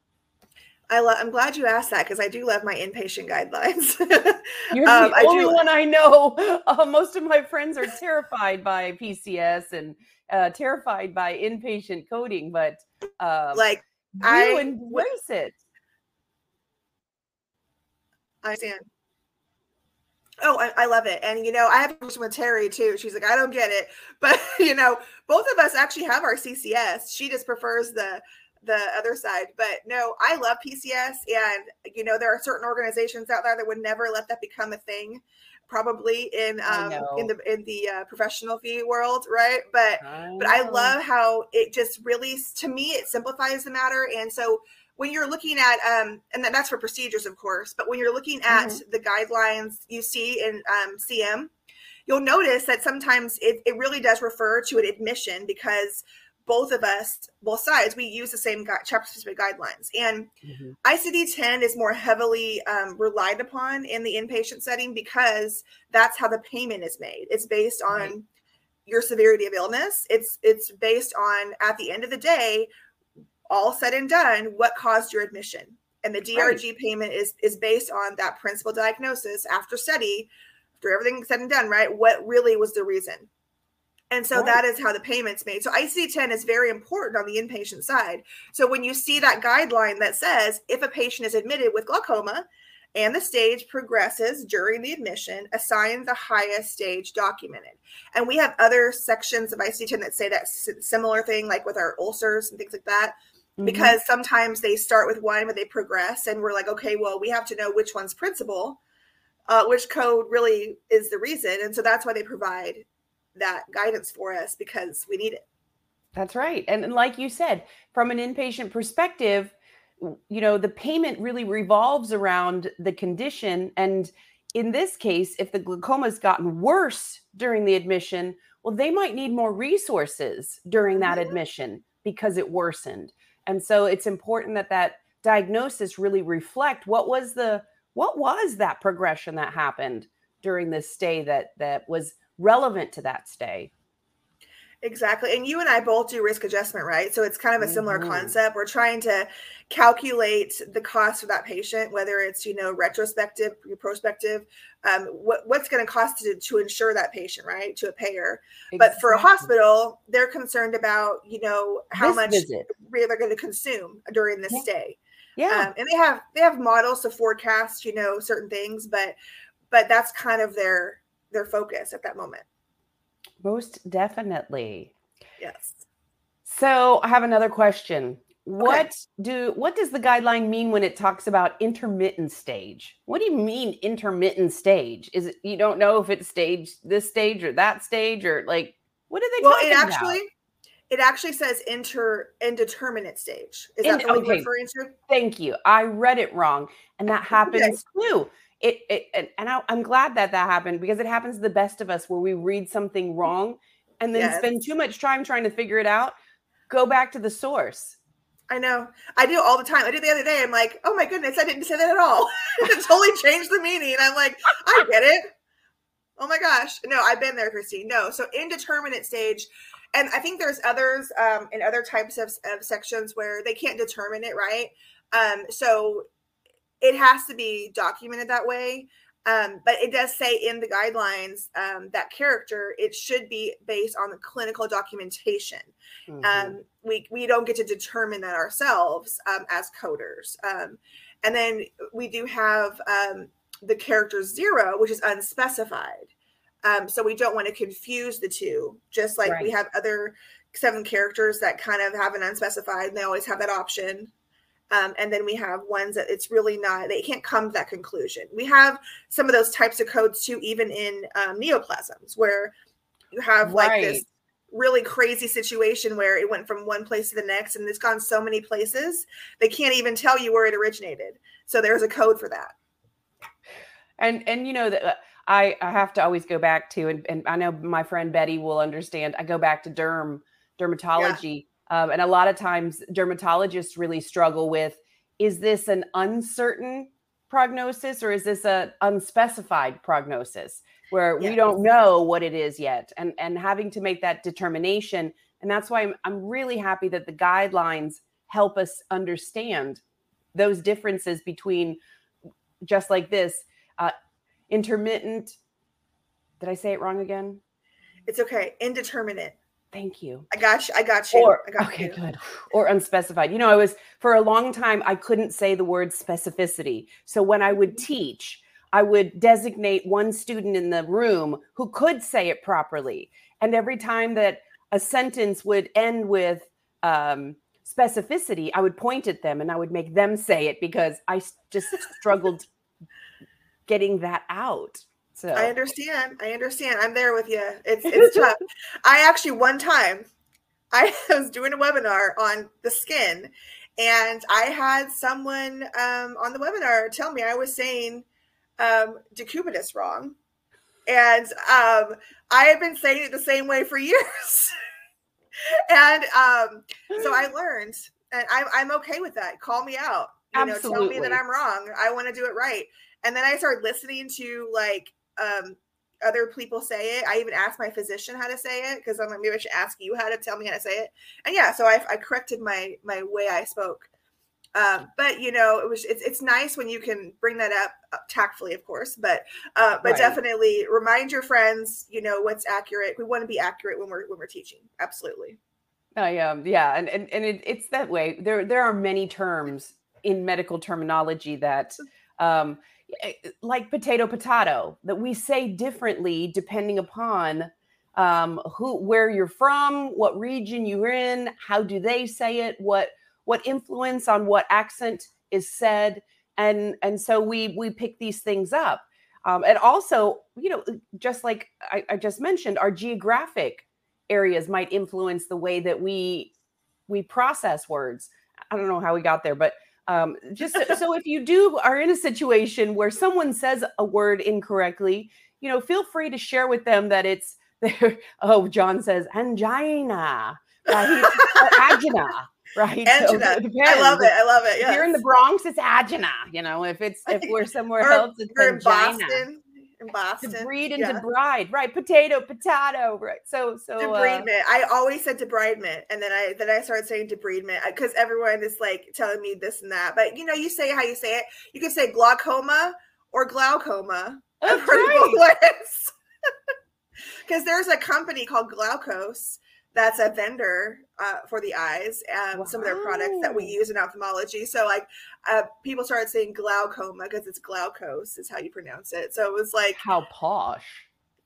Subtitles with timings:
[0.89, 3.99] I lo- I'm glad you asked that because I do love my inpatient guidelines.
[4.73, 6.35] You're um, the only one I know.
[6.67, 9.95] Uh, most of my friends are terrified by PCS and
[10.31, 12.77] uh, terrified by inpatient coding, but
[13.19, 15.53] uh, like you I embrace it.
[18.43, 18.79] I understand.
[20.41, 21.19] Oh, I, I, love it.
[21.23, 22.95] And, you know, I have a question with Terry too.
[22.97, 23.87] She's like, I don't get it.
[24.21, 27.11] But, you know, both of us actually have our CCS.
[27.15, 28.21] She just prefers the
[28.67, 29.47] the other side.
[29.57, 31.15] But no, I love PCS.
[31.27, 31.63] And,
[31.95, 34.77] you know, there are certain organizations out there that would never let that become a
[34.77, 35.21] thing
[35.67, 40.47] probably in um in the in the uh, professional fee world right but I but
[40.47, 44.61] i love how it just really to me it simplifies the matter and so
[44.95, 48.41] when you're looking at um and that's for procedures of course but when you're looking
[48.43, 48.91] at mm-hmm.
[48.91, 51.49] the guidelines you see in um, cm
[52.07, 56.03] you'll notice that sometimes it, it really does refer to an admission because
[56.47, 59.89] both of us, both sides, we use the same chapter specific guidelines.
[59.99, 60.71] And mm-hmm.
[60.85, 66.29] ICD 10 is more heavily um, relied upon in the inpatient setting because that's how
[66.29, 67.27] the payment is made.
[67.29, 68.13] It's based on right.
[68.85, 70.07] your severity of illness.
[70.09, 72.69] It's it's based on at the end of the day,
[73.49, 75.77] all said and done, what caused your admission.
[76.05, 76.77] And the DRG right.
[76.77, 80.29] payment is is based on that principal diagnosis after study,
[80.77, 81.93] after everything said and done, right?
[81.93, 83.15] What really was the reason?
[84.09, 84.45] And so right.
[84.45, 85.63] that is how the payment's made.
[85.63, 88.23] So ICD 10 is very important on the inpatient side.
[88.53, 92.45] So when you see that guideline that says if a patient is admitted with glaucoma
[92.95, 97.73] and the stage progresses during the admission, assign the highest stage documented.
[98.15, 101.77] And we have other sections of ICD 10 that say that similar thing, like with
[101.77, 103.13] our ulcers and things like that.
[103.57, 103.65] Mm-hmm.
[103.65, 107.27] Because sometimes they start with one, but they progress, and we're like, okay, well, we
[107.29, 108.81] have to know which one's principal,
[109.49, 112.75] uh, which code really is the reason, and so that's why they provide
[113.39, 115.47] that guidance for us because we need it.
[116.13, 116.65] That's right.
[116.67, 119.53] And, and like you said, from an inpatient perspective,
[120.29, 123.71] you know, the payment really revolves around the condition.
[123.77, 124.11] And
[124.53, 129.31] in this case, if the glaucoma's gotten worse during the admission, well, they might need
[129.31, 131.27] more resources during that mm-hmm.
[131.27, 133.13] admission because it worsened.
[133.45, 137.61] And so it's important that that diagnosis really reflect what was the
[137.93, 140.07] what was that progression that happened
[140.43, 143.71] during this stay that that was relevant to that stay.
[144.83, 145.35] Exactly.
[145.35, 147.11] And you and I both do risk adjustment, right?
[147.11, 148.09] So it's kind of a similar mm-hmm.
[148.09, 148.55] concept.
[148.55, 149.27] We're trying to
[149.69, 154.45] calculate the cost for that patient, whether it's, you know, retrospective, prospective,
[154.83, 157.75] um, what, what's going to cost to, to insure that patient, right?
[157.77, 158.41] To a payer.
[158.71, 158.77] Exactly.
[158.77, 162.67] But for a hospital, they're concerned about, you know, how this much visit.
[162.91, 164.61] they're going to consume during this yeah.
[164.61, 164.97] stay.
[165.37, 165.65] Yeah.
[165.69, 169.15] Um, and they have, they have models to forecast, you know, certain things, but,
[169.71, 172.43] but that's kind of their, their focus at that moment.
[173.43, 174.93] Most definitely.
[175.39, 175.73] Yes.
[176.43, 178.17] So I have another question.
[178.45, 178.93] What okay.
[179.21, 182.97] do what does the guideline mean when it talks about intermittent stage?
[183.05, 185.09] What do you mean intermittent stage?
[185.13, 188.75] Is it you don't know if it's stage this stage or that stage or like
[189.09, 190.29] what are they well, talking it actually about?
[190.89, 193.67] it actually says inter indeterminate stage.
[193.75, 194.27] Is that what okay.
[194.27, 194.91] you're referring to?
[195.09, 195.57] Thank you.
[195.65, 198.09] I read it wrong, and that happens okay.
[198.09, 198.29] too
[198.61, 201.81] it, it and I, am glad that that happened because it happens to the best
[201.81, 203.57] of us where we read something wrong
[203.99, 204.37] and then yes.
[204.37, 206.13] spend too much time trying to figure it out
[206.69, 207.97] go back to the source
[208.49, 210.95] i know i do all the time i did the other day i'm like oh
[210.95, 212.27] my goodness i didn't say that at all
[212.61, 215.23] it totally changed the meaning i'm like i get it
[216.19, 216.79] Oh my gosh.
[216.85, 217.87] No, I've been there, Christine.
[217.87, 218.09] No.
[218.09, 219.45] So indeterminate stage,
[219.93, 223.77] and I think there's others um, in other types of, of sections where they can't
[223.77, 224.69] determine it, right?
[225.13, 226.03] Um, so
[226.81, 228.87] it has to be documented that way.
[229.25, 233.97] Um, but it does say in the guidelines um, that character it should be based
[234.01, 235.59] on the clinical documentation.
[236.09, 236.23] Mm-hmm.
[236.23, 240.37] Um, we we don't get to determine that ourselves um, as coders.
[240.49, 240.77] Um,
[241.25, 243.27] and then we do have um,
[243.61, 246.07] the character zero, which is unspecified.
[246.87, 248.79] so we don't want to confuse the two.
[248.91, 249.43] Just like right.
[249.43, 250.13] we have other
[250.53, 254.09] seven characters that kind of have an unspecified, and they always have that option.
[254.69, 257.69] Um, and then we have ones that it's really not, they can't come to that
[257.69, 258.23] conclusion.
[258.35, 262.53] We have some of those types of codes too, even in um, neoplasms, where
[263.11, 263.81] you have like right.
[263.81, 264.03] this
[264.51, 267.99] really crazy situation where it went from one place to the next and it's gone
[267.99, 269.05] so many places,
[269.39, 271.17] they can't even tell you where it originated.
[271.45, 272.51] So there's a code for that.
[273.99, 274.93] And, and you know, that uh,
[275.27, 278.37] I, I have to always go back to, and, and I know my friend Betty
[278.37, 280.19] will understand, I go back to derm,
[280.59, 281.35] dermatology.
[281.35, 284.77] Yeah um, and a lot of times dermatologists really struggle with
[285.19, 286.89] is this an uncertain
[287.29, 291.29] prognosis or is this an unspecified prognosis where yes.
[291.29, 292.91] we don't know what it is yet?
[292.97, 295.13] And and having to make that determination.
[295.41, 297.95] And that's why I'm, I'm really happy that the guidelines
[298.27, 299.81] help us understand
[300.35, 301.77] those differences between
[302.65, 303.43] just like this
[303.77, 303.91] uh,
[304.49, 305.37] intermittent
[306.39, 307.39] did i say it wrong again?
[308.05, 308.55] It's okay.
[308.61, 309.37] Indeterminate
[309.77, 310.25] Thank you.
[310.33, 310.73] I got you.
[310.75, 311.23] I got you.
[311.23, 311.93] Or, got okay, you.
[311.93, 312.17] good.
[312.51, 313.31] Or unspecified.
[313.31, 316.87] You know, I was for a long time I couldn't say the word specificity.
[317.05, 318.41] So when I would teach,
[318.73, 323.11] I would designate one student in the room who could say it properly.
[323.39, 324.39] And every time that
[324.71, 326.41] a sentence would end with
[326.81, 330.95] um, specificity, I would point at them and I would make them say it because
[331.07, 331.67] I just
[331.99, 332.47] struggled
[333.67, 334.83] getting that out.
[335.17, 336.17] So I understand.
[336.21, 336.77] I understand.
[336.79, 337.41] I'm there with you.
[337.65, 338.35] It's it's tough.
[338.85, 340.05] I actually one time
[340.71, 343.31] I was doing a webinar on the skin
[343.79, 348.03] and I had someone um, on the webinar tell me I was saying
[348.59, 350.13] um, decubitus wrong.
[350.87, 351.95] And um,
[352.29, 354.51] I have been saying it the same way for years.
[355.71, 356.63] and um,
[357.01, 357.73] so I learned,
[358.11, 359.41] and I'm, I'm okay with that.
[359.41, 360.09] Call me out.
[360.35, 360.69] You Absolutely.
[360.69, 361.69] know, tell me that I'm wrong.
[361.79, 362.65] I want to do it right.
[363.03, 365.55] And then I started listening to like um,
[366.05, 367.05] other people say it.
[367.07, 369.51] I even asked my physician how to say it because I'm like, maybe I should
[369.51, 370.89] ask you how to tell me how to say it.
[371.25, 373.89] And yeah, so I, I corrected my my way I spoke.
[374.55, 377.71] Um, but you know, it was it's it's nice when you can bring that up,
[377.93, 378.95] up tactfully, of course.
[378.95, 379.23] But
[379.55, 379.97] uh, but right.
[379.97, 382.95] definitely remind your friends, you know, what's accurate.
[382.97, 384.59] We want to be accurate when we're when we're teaching.
[384.79, 385.37] Absolutely.
[385.95, 388.17] I um yeah, and and and it, it's that way.
[388.19, 391.75] There there are many terms in medical terminology that
[392.19, 392.57] um
[393.41, 397.51] like potato potato that we say differently depending upon
[397.95, 402.89] um, who where you're from what region you're in how do they say it what
[403.25, 406.01] what influence on what accent is said
[406.37, 408.81] and and so we we pick these things up.
[409.25, 410.63] Um, and also you know
[410.97, 413.67] just like I, I just mentioned our geographic
[414.09, 416.33] areas might influence the way that we
[416.87, 418.09] we process words.
[418.49, 419.53] I don't know how we got there but
[419.87, 423.85] um, just so, so if you do are in a situation where someone says a
[423.85, 425.09] word incorrectly,
[425.41, 427.97] you know, feel free to share with them that it's there.
[428.21, 431.03] Oh, John says angina, right?
[431.55, 432.09] agina,
[432.55, 432.87] right?
[432.87, 433.39] Angina.
[433.41, 434.11] So I love it.
[434.13, 434.59] I love it.
[434.59, 434.69] Yes.
[434.69, 436.11] If you're in the Bronx, it's agina.
[436.31, 438.59] You know, if it's if we're somewhere else, it's angina.
[438.63, 439.41] Boston
[439.79, 440.31] in Boston.
[440.31, 440.93] To breed and yeah.
[440.93, 441.73] to bride, right?
[441.73, 443.19] Potato, potato, right?
[443.25, 444.39] So, so debridement.
[444.41, 448.43] Uh, I always said debridement, and then I then I started saying debridement because everyone
[448.43, 449.93] is like telling me this and that.
[449.95, 451.25] But you know, you say how you say it.
[451.53, 452.73] You can say glaucoma
[453.11, 454.19] or glaucoma.
[454.41, 455.35] That's right.
[457.27, 459.39] Because there's a company called Glaukos
[459.77, 462.45] that's a vendor uh, for the eyes and wow.
[462.45, 464.43] some of their products that we use in ophthalmology.
[464.43, 464.87] So like
[465.29, 469.13] uh, people started saying glaucoma because it's Glaukos is how you pronounce it.
[469.13, 470.65] So it was like how posh.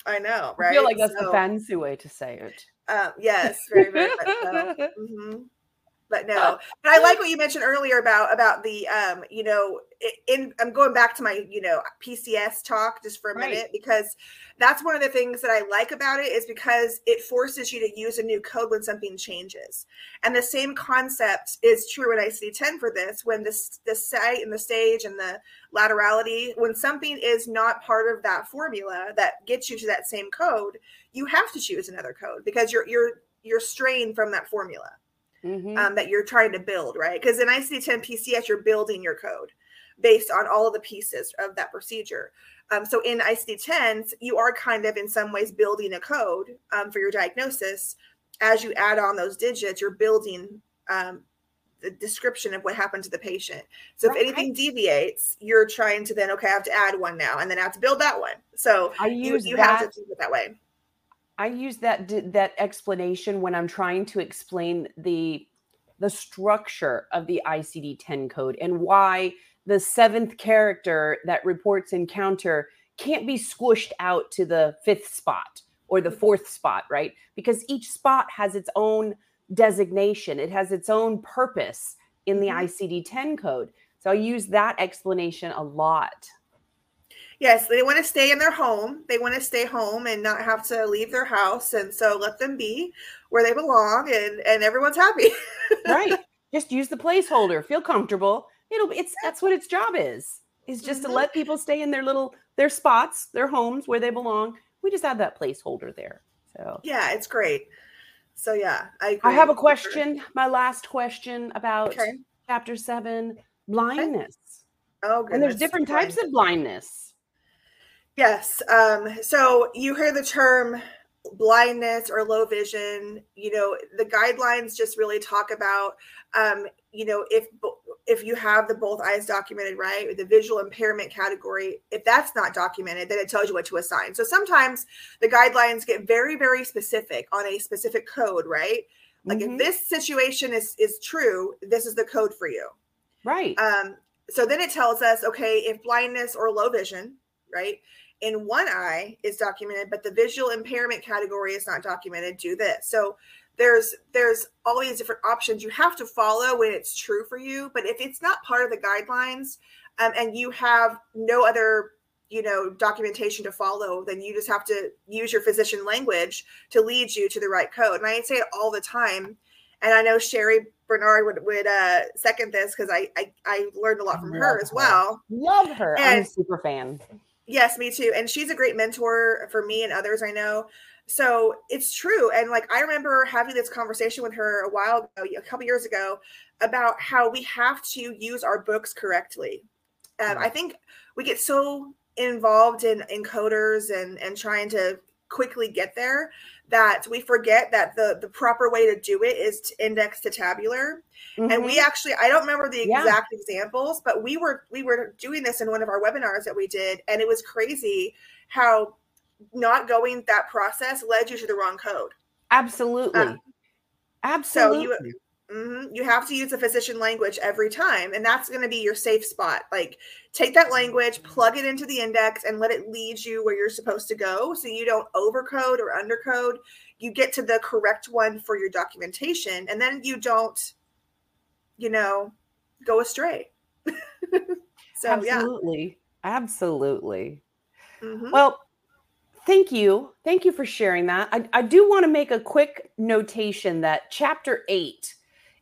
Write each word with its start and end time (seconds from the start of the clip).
I 0.05 0.17
know, 0.19 0.55
right? 0.57 0.71
I 0.71 0.73
feel 0.73 0.83
like 0.83 0.97
that's 0.97 1.13
so, 1.17 1.25
the 1.25 1.31
fancy 1.31 1.75
way 1.75 1.95
to 1.95 2.09
say 2.09 2.39
it. 2.39 2.65
Um, 2.91 3.11
yes, 3.19 3.59
very, 3.71 3.91
very 3.91 4.09
much 4.17 4.35
so. 4.41 4.75
Mm-hmm 4.99 5.41
but 6.11 6.27
no. 6.27 6.59
But 6.83 6.91
i 6.91 6.99
like 6.99 7.17
what 7.17 7.29
you 7.29 7.37
mentioned 7.37 7.63
earlier 7.63 7.97
about 7.97 8.33
about 8.33 8.63
the 8.63 8.87
um 8.89 9.23
you 9.31 9.43
know 9.43 9.79
in 10.27 10.53
i'm 10.59 10.73
going 10.73 10.93
back 10.93 11.15
to 11.15 11.23
my 11.23 11.43
you 11.49 11.61
know 11.61 11.81
pcs 12.05 12.63
talk 12.63 13.01
just 13.03 13.21
for 13.21 13.31
a 13.31 13.35
right. 13.35 13.49
minute 13.49 13.69
because 13.71 14.15
that's 14.59 14.83
one 14.83 14.95
of 14.95 15.01
the 15.01 15.09
things 15.09 15.41
that 15.41 15.51
i 15.51 15.67
like 15.69 15.91
about 15.91 16.19
it 16.19 16.31
is 16.31 16.45
because 16.45 17.01
it 17.05 17.21
forces 17.23 17.71
you 17.71 17.79
to 17.79 17.99
use 17.99 18.17
a 18.17 18.23
new 18.23 18.41
code 18.41 18.69
when 18.69 18.83
something 18.83 19.17
changes. 19.17 19.85
And 20.23 20.35
the 20.35 20.41
same 20.41 20.75
concept 20.75 21.57
is 21.63 21.89
true 21.89 22.11
in 22.13 22.23
icd-10 22.23 22.79
for 22.79 22.91
this 22.93 23.21
when 23.23 23.43
this 23.43 23.79
the 23.85 23.95
site 23.95 24.41
and 24.43 24.51
the 24.51 24.59
stage 24.59 25.05
and 25.05 25.17
the 25.17 25.39
laterality 25.75 26.53
when 26.57 26.75
something 26.75 27.17
is 27.21 27.47
not 27.47 27.83
part 27.83 28.13
of 28.13 28.23
that 28.23 28.47
formula 28.47 29.11
that 29.15 29.45
gets 29.45 29.69
you 29.69 29.77
to 29.77 29.87
that 29.87 30.07
same 30.07 30.29
code 30.31 30.77
you 31.13 31.25
have 31.25 31.51
to 31.53 31.59
choose 31.59 31.89
another 31.89 32.15
code 32.19 32.43
because 32.45 32.71
you're 32.71 32.87
you're 32.87 33.21
you're 33.43 33.59
strained 33.59 34.15
from 34.15 34.31
that 34.31 34.47
formula 34.47 34.89
mm-hmm. 35.43 35.77
um, 35.77 35.95
that 35.95 36.09
you're 36.09 36.25
trying 36.25 36.51
to 36.53 36.59
build, 36.59 36.97
right? 36.97 37.21
Because 37.21 37.39
in 37.39 37.47
ICD 37.47 37.83
10 37.83 38.01
PCS, 38.01 38.47
you're 38.47 38.63
building 38.63 39.03
your 39.03 39.15
code 39.15 39.51
based 39.99 40.31
on 40.31 40.47
all 40.47 40.67
of 40.67 40.73
the 40.73 40.79
pieces 40.79 41.33
of 41.39 41.55
that 41.55 41.71
procedure. 41.71 42.31
Um, 42.71 42.85
so 42.85 43.01
in 43.01 43.19
ICD 43.19 43.63
10s, 43.63 44.13
you 44.19 44.37
are 44.37 44.53
kind 44.53 44.85
of 44.85 44.97
in 44.97 45.07
some 45.07 45.31
ways 45.31 45.51
building 45.51 45.93
a 45.93 45.99
code 45.99 46.57
um, 46.71 46.91
for 46.91 46.99
your 46.99 47.11
diagnosis. 47.11 47.95
As 48.39 48.63
you 48.63 48.73
add 48.73 48.97
on 48.97 49.15
those 49.15 49.37
digits, 49.37 49.81
you're 49.81 49.91
building 49.91 50.61
um, 50.89 51.21
the 51.81 51.91
description 51.91 52.53
of 52.53 52.63
what 52.63 52.75
happened 52.75 53.03
to 53.03 53.09
the 53.09 53.19
patient. 53.19 53.63
So 53.97 54.07
right. 54.07 54.17
if 54.17 54.23
anything 54.23 54.53
deviates, 54.53 55.37
you're 55.39 55.67
trying 55.67 56.05
to 56.05 56.13
then 56.13 56.31
okay, 56.31 56.47
I 56.47 56.51
have 56.51 56.63
to 56.63 56.73
add 56.73 56.99
one 56.99 57.17
now, 57.17 57.39
and 57.39 57.49
then 57.49 57.59
I 57.59 57.61
have 57.61 57.73
to 57.73 57.79
build 57.79 57.99
that 57.99 58.19
one. 58.19 58.35
So 58.55 58.93
I 58.99 59.07
use 59.07 59.45
you, 59.45 59.51
you 59.51 59.57
that, 59.57 59.79
have 59.79 59.91
to 59.91 59.99
do 59.99 60.05
it 60.09 60.17
that 60.19 60.31
way. 60.31 60.55
I 61.41 61.47
use 61.47 61.77
that 61.77 62.07
that 62.33 62.53
explanation 62.59 63.41
when 63.41 63.55
I'm 63.55 63.67
trying 63.67 64.05
to 64.07 64.19
explain 64.19 64.87
the 64.95 65.47
the 65.97 66.09
structure 66.09 67.07
of 67.11 67.25
the 67.25 67.41
ICD-10 67.47 68.29
code 68.29 68.57
and 68.61 68.79
why 68.79 69.33
the 69.65 69.79
seventh 69.79 70.37
character 70.37 71.17
that 71.25 71.43
reports 71.43 71.93
encounter 71.93 72.69
can't 72.97 73.25
be 73.25 73.39
squished 73.39 73.91
out 73.99 74.29
to 74.33 74.45
the 74.45 74.75
fifth 74.85 75.07
spot 75.07 75.61
or 75.87 75.99
the 75.99 76.11
fourth 76.11 76.47
spot, 76.47 76.83
right? 76.91 77.13
Because 77.35 77.65
each 77.67 77.89
spot 77.89 78.27
has 78.35 78.53
its 78.53 78.69
own 78.75 79.15
designation, 79.51 80.39
it 80.39 80.51
has 80.51 80.71
its 80.71 80.89
own 80.89 81.23
purpose 81.23 81.95
in 82.27 82.39
the 82.39 82.49
mm-hmm. 82.49 82.65
ICD 82.65 83.03
10 83.05 83.37
code. 83.37 83.71
So 83.97 84.11
I 84.11 84.13
use 84.13 84.45
that 84.47 84.75
explanation 84.77 85.51
a 85.53 85.63
lot. 85.63 86.27
Yes, 87.41 87.65
they 87.65 87.81
want 87.81 87.97
to 87.97 88.03
stay 88.03 88.29
in 88.31 88.37
their 88.37 88.51
home. 88.51 89.03
They 89.09 89.17
want 89.17 89.33
to 89.33 89.41
stay 89.41 89.65
home 89.65 90.05
and 90.05 90.21
not 90.21 90.43
have 90.43 90.63
to 90.67 90.85
leave 90.85 91.11
their 91.11 91.25
house. 91.25 91.73
And 91.73 91.91
so 91.91 92.15
let 92.21 92.37
them 92.37 92.55
be 92.55 92.93
where 93.31 93.43
they 93.43 93.51
belong 93.51 94.11
and, 94.13 94.41
and 94.41 94.61
everyone's 94.61 94.95
happy. 94.95 95.29
right. 95.87 96.19
Just 96.53 96.71
use 96.71 96.87
the 96.87 96.97
placeholder. 96.97 97.65
Feel 97.65 97.81
comfortable. 97.81 98.45
It'll 98.69 98.91
it's 98.91 99.15
that's 99.23 99.41
what 99.41 99.51
its 99.51 99.65
job 99.65 99.95
is. 99.97 100.41
Is 100.67 100.83
just 100.83 101.01
mm-hmm. 101.01 101.09
to 101.09 101.15
let 101.15 101.33
people 101.33 101.57
stay 101.57 101.81
in 101.81 101.89
their 101.89 102.03
little 102.03 102.35
their 102.57 102.69
spots, 102.69 103.29
their 103.33 103.47
homes 103.47 103.87
where 103.87 103.99
they 103.99 104.11
belong. 104.11 104.53
We 104.83 104.91
just 104.91 105.03
have 105.03 105.17
that 105.17 105.39
placeholder 105.39 105.95
there. 105.95 106.21
So 106.55 106.79
yeah, 106.83 107.11
it's 107.11 107.25
great. 107.25 107.69
So 108.35 108.53
yeah, 108.53 108.85
I 109.01 109.19
I 109.23 109.31
have 109.31 109.49
a 109.49 109.55
question. 109.55 110.21
My 110.35 110.45
last 110.45 110.87
question 110.87 111.51
about 111.55 111.93
okay. 111.93 112.19
chapter 112.45 112.75
seven, 112.75 113.37
blindness. 113.67 114.37
Okay. 115.03 115.11
Oh, 115.11 115.23
goodness. 115.23 115.33
and 115.33 115.41
there's 115.41 115.55
different 115.55 115.87
types 115.87 116.21
of 116.21 116.31
blindness. 116.31 117.10
Yes. 118.17 118.61
Um, 118.69 119.17
so 119.21 119.71
you 119.73 119.95
hear 119.95 120.13
the 120.13 120.23
term 120.23 120.81
blindness 121.33 122.09
or 122.09 122.23
low 122.23 122.45
vision. 122.45 123.23
You 123.35 123.51
know, 123.51 123.77
the 123.97 124.05
guidelines 124.05 124.75
just 124.75 124.97
really 124.97 125.19
talk 125.19 125.51
about, 125.51 125.95
um, 126.33 126.65
you 126.91 127.05
know, 127.05 127.25
if 127.29 127.47
if 128.07 128.23
you 128.23 128.35
have 128.35 128.67
the 128.67 128.75
both 128.75 128.99
eyes 129.01 129.25
documented 129.25 129.77
right, 129.77 130.17
the 130.17 130.25
visual 130.25 130.59
impairment 130.59 131.11
category, 131.11 131.81
if 131.91 132.03
that's 132.03 132.35
not 132.35 132.53
documented, 132.53 133.09
then 133.09 133.19
it 133.19 133.29
tells 133.29 133.47
you 133.47 133.53
what 133.53 133.65
to 133.65 133.77
assign. 133.77 134.13
So 134.15 134.23
sometimes 134.23 134.85
the 135.21 135.29
guidelines 135.29 135.85
get 135.85 136.07
very, 136.07 136.35
very 136.35 136.65
specific 136.65 137.27
on 137.31 137.45
a 137.45 137.59
specific 137.59 138.07
code, 138.07 138.45
right? 138.47 138.81
Like 139.23 139.39
mm-hmm. 139.39 139.53
if 139.53 139.59
this 139.59 139.87
situation 139.87 140.53
is 140.53 140.75
is 140.79 140.99
true, 141.03 141.53
this 141.61 141.85
is 141.85 141.95
the 141.95 142.03
code 142.03 142.33
for 142.33 142.47
you. 142.47 142.67
Right. 143.23 143.57
Um, 143.59 143.97
so 144.29 144.45
then 144.45 144.61
it 144.61 144.71
tells 144.71 145.01
us, 145.01 145.23
okay, 145.23 145.59
if 145.59 145.83
blindness 145.83 146.35
or 146.35 146.49
low 146.51 146.69
vision, 146.69 147.17
right, 147.53 147.79
in 148.21 148.45
one 148.45 148.67
eye 148.67 149.17
is 149.23 149.37
documented, 149.37 149.89
but 149.89 150.03
the 150.03 150.11
visual 150.11 150.49
impairment 150.49 151.03
category 151.03 151.53
is 151.53 151.67
not 151.67 151.83
documented, 151.83 152.37
do 152.37 152.55
this. 152.55 152.87
So 152.87 153.17
there's 153.57 153.95
there's 154.13 154.47
all 154.65 154.79
these 154.81 154.97
different 154.97 155.21
options. 155.25 155.63
You 155.63 155.69
have 155.69 155.95
to 155.97 156.05
follow 156.05 156.57
when 156.57 156.71
it's 156.71 156.97
true 156.97 157.25
for 157.27 157.37
you 157.37 157.69
but 157.73 157.85
if 157.85 157.99
it's 157.99 158.21
not 158.21 158.43
part 158.43 158.65
of 158.65 158.71
the 158.71 158.77
guidelines 158.77 159.57
um, 159.99 160.11
and 160.17 160.35
you 160.35 160.51
have 160.51 160.97
no 161.13 161.45
other 161.45 161.91
you 162.29 162.41
know 162.41 162.71
documentation 162.71 163.43
to 163.45 163.51
follow 163.51 164.03
then 164.05 164.21
you 164.21 164.33
just 164.33 164.47
have 164.47 164.65
to 164.65 164.89
use 165.07 165.31
your 165.31 165.41
physician 165.41 165.85
language 165.85 166.45
to 166.69 166.81
lead 166.81 167.13
you 167.15 167.29
to 167.29 167.39
the 167.39 167.49
right 167.49 167.71
code. 167.71 167.99
And 167.99 168.07
i 168.07 168.19
say 168.21 168.35
it 168.35 168.47
all 168.53 168.71
the 168.71 168.81
time 168.81 169.37
and 169.81 169.93
i 169.93 170.01
know 170.01 170.17
sherry 170.17 170.67
bernard 170.87 171.25
would, 171.25 171.45
would 171.45 171.67
uh, 171.67 172.01
second 172.15 172.51
this 172.51 172.75
because 172.75 172.91
I, 172.91 173.09
I, 173.17 173.31
I 173.45 173.69
learned 173.75 174.01
a 174.01 174.03
lot 174.03 174.19
from 174.19 174.31
her, 174.33 174.39
her 174.39 174.61
as 174.61 174.73
well. 174.73 175.21
Love 175.29 175.69
her. 175.77 175.97
And, 175.97 176.19
i'm 176.19 176.21
a 176.23 176.25
super 176.25 176.57
fan 176.57 176.99
yes 177.51 177.77
me 177.77 177.91
too 177.91 178.11
and 178.15 178.29
she's 178.29 178.49
a 178.49 178.55
great 178.55 178.75
mentor 178.75 179.47
for 179.51 179.65
me 179.65 179.83
and 179.83 179.93
others 179.93 180.23
i 180.23 180.31
know 180.31 180.65
so 181.11 181.55
it's 181.67 181.93
true. 181.93 182.31
And 182.31 182.49
like 182.49 182.71
I 182.71 182.79
remember 182.79 183.25
having 183.25 183.53
this 183.53 183.69
conversation 183.69 184.23
with 184.23 184.33
her 184.33 184.65
a 184.65 184.69
while 184.69 185.09
ago, 185.17 185.27
a 185.37 185.41
couple 185.41 185.65
years 185.65 185.85
ago, 185.85 186.19
about 186.61 186.99
how 187.01 187.29
we 187.29 187.43
have 187.43 187.83
to 187.89 188.15
use 188.17 188.45
our 188.45 188.59
books 188.61 188.93
correctly. 188.93 189.63
Um, 190.25 190.37
I 190.37 190.47
think 190.47 190.75
we 191.17 191.25
get 191.25 191.37
so 191.39 191.93
involved 192.15 192.85
in 192.85 193.03
encoders 193.13 193.89
and 193.89 194.19
and 194.19 194.37
trying 194.37 194.69
to 194.69 194.99
quickly 195.27 195.67
get 195.69 195.95
there 195.95 196.31
that 196.71 197.03
we 197.09 197.21
forget 197.21 197.71
that 197.71 197.95
the 197.95 198.17
the 198.21 198.27
proper 198.27 198.69
way 198.69 198.91
to 198.93 198.99
do 198.99 199.23
it 199.23 199.37
is 199.37 199.61
to 199.61 199.85
index 199.85 200.19
to 200.21 200.29
tabular 200.29 201.03
mm-hmm. 201.37 201.51
and 201.51 201.63
we 201.63 201.73
mm-hmm. 201.73 201.85
actually 201.85 202.13
i 202.21 202.27
don't 202.27 202.41
remember 202.41 202.69
the 202.69 202.81
exact 202.81 203.27
yeah. 203.31 203.39
examples 203.39 204.01
but 204.03 204.23
we 204.23 204.37
were 204.37 204.63
we 204.71 204.81
were 204.81 205.13
doing 205.19 205.43
this 205.43 205.61
in 205.61 205.69
one 205.69 205.83
of 205.83 205.89
our 205.89 206.01
webinars 206.01 206.43
that 206.45 206.55
we 206.55 206.67
did 206.67 207.01
and 207.07 207.21
it 207.21 207.27
was 207.27 207.41
crazy 207.43 208.15
how 208.47 208.95
not 209.53 209.87
going 209.87 210.23
that 210.27 210.49
process 210.49 211.03
led 211.07 211.29
you 211.29 211.37
to 211.37 211.47
the 211.47 211.53
wrong 211.53 211.77
code. 211.77 212.11
Absolutely. 212.51 213.19
Um, 213.19 213.39
Absolutely. 214.23 214.85
So 214.85 215.05
you, 215.05 215.13
mm-hmm, 215.51 215.93
you 215.93 216.03
have 216.03 216.27
to 216.27 216.35
use 216.35 216.51
the 216.51 216.57
physician 216.57 216.99
language 216.99 217.39
every 217.41 217.69
time, 217.69 218.13
and 218.13 218.23
that's 218.23 218.49
going 218.49 218.61
to 218.61 218.67
be 218.67 218.81
your 218.81 218.95
safe 218.95 219.25
spot. 219.25 219.63
Like, 219.71 219.97
take 220.33 220.53
that 220.53 220.71
language, 220.71 221.21
plug 221.23 221.57
it 221.57 221.65
into 221.65 221.85
the 221.85 221.99
index, 221.99 222.43
and 222.43 222.59
let 222.59 222.71
it 222.71 222.89
lead 222.89 223.23
you 223.23 223.43
where 223.43 223.55
you're 223.55 223.69
supposed 223.69 224.07
to 224.09 224.15
go 224.15 224.53
so 224.53 224.67
you 224.67 224.85
don't 224.85 225.11
overcode 225.13 225.79
or 225.79 225.93
undercode. 226.01 226.57
You 226.99 227.11
get 227.11 227.33
to 227.33 227.41
the 227.41 227.59
correct 227.63 228.07
one 228.09 228.39
for 228.39 228.57
your 228.57 228.69
documentation, 228.69 229.67
and 229.69 229.79
then 229.79 230.01
you 230.03 230.17
don't, 230.17 230.73
you 231.77 231.89
know, 231.89 232.31
go 232.85 233.01
astray. 233.01 233.49
so, 234.95 235.09
Absolutely. 235.09 235.97
Yeah. 236.23 236.35
Absolutely. 236.35 237.41
Mm-hmm. 238.01 238.31
Well, 238.31 238.59
Thank 239.45 239.71
you. 239.71 240.11
Thank 240.23 240.45
you 240.45 240.51
for 240.51 240.65
sharing 240.65 241.07
that. 241.07 241.27
I, 241.31 241.49
I 241.53 241.61
do 241.63 241.89
want 241.89 242.03
to 242.03 242.11
make 242.11 242.29
a 242.29 242.39
quick 242.39 242.91
notation 242.97 243.81
that 243.81 244.11
chapter 244.11 244.63
eight 244.69 245.15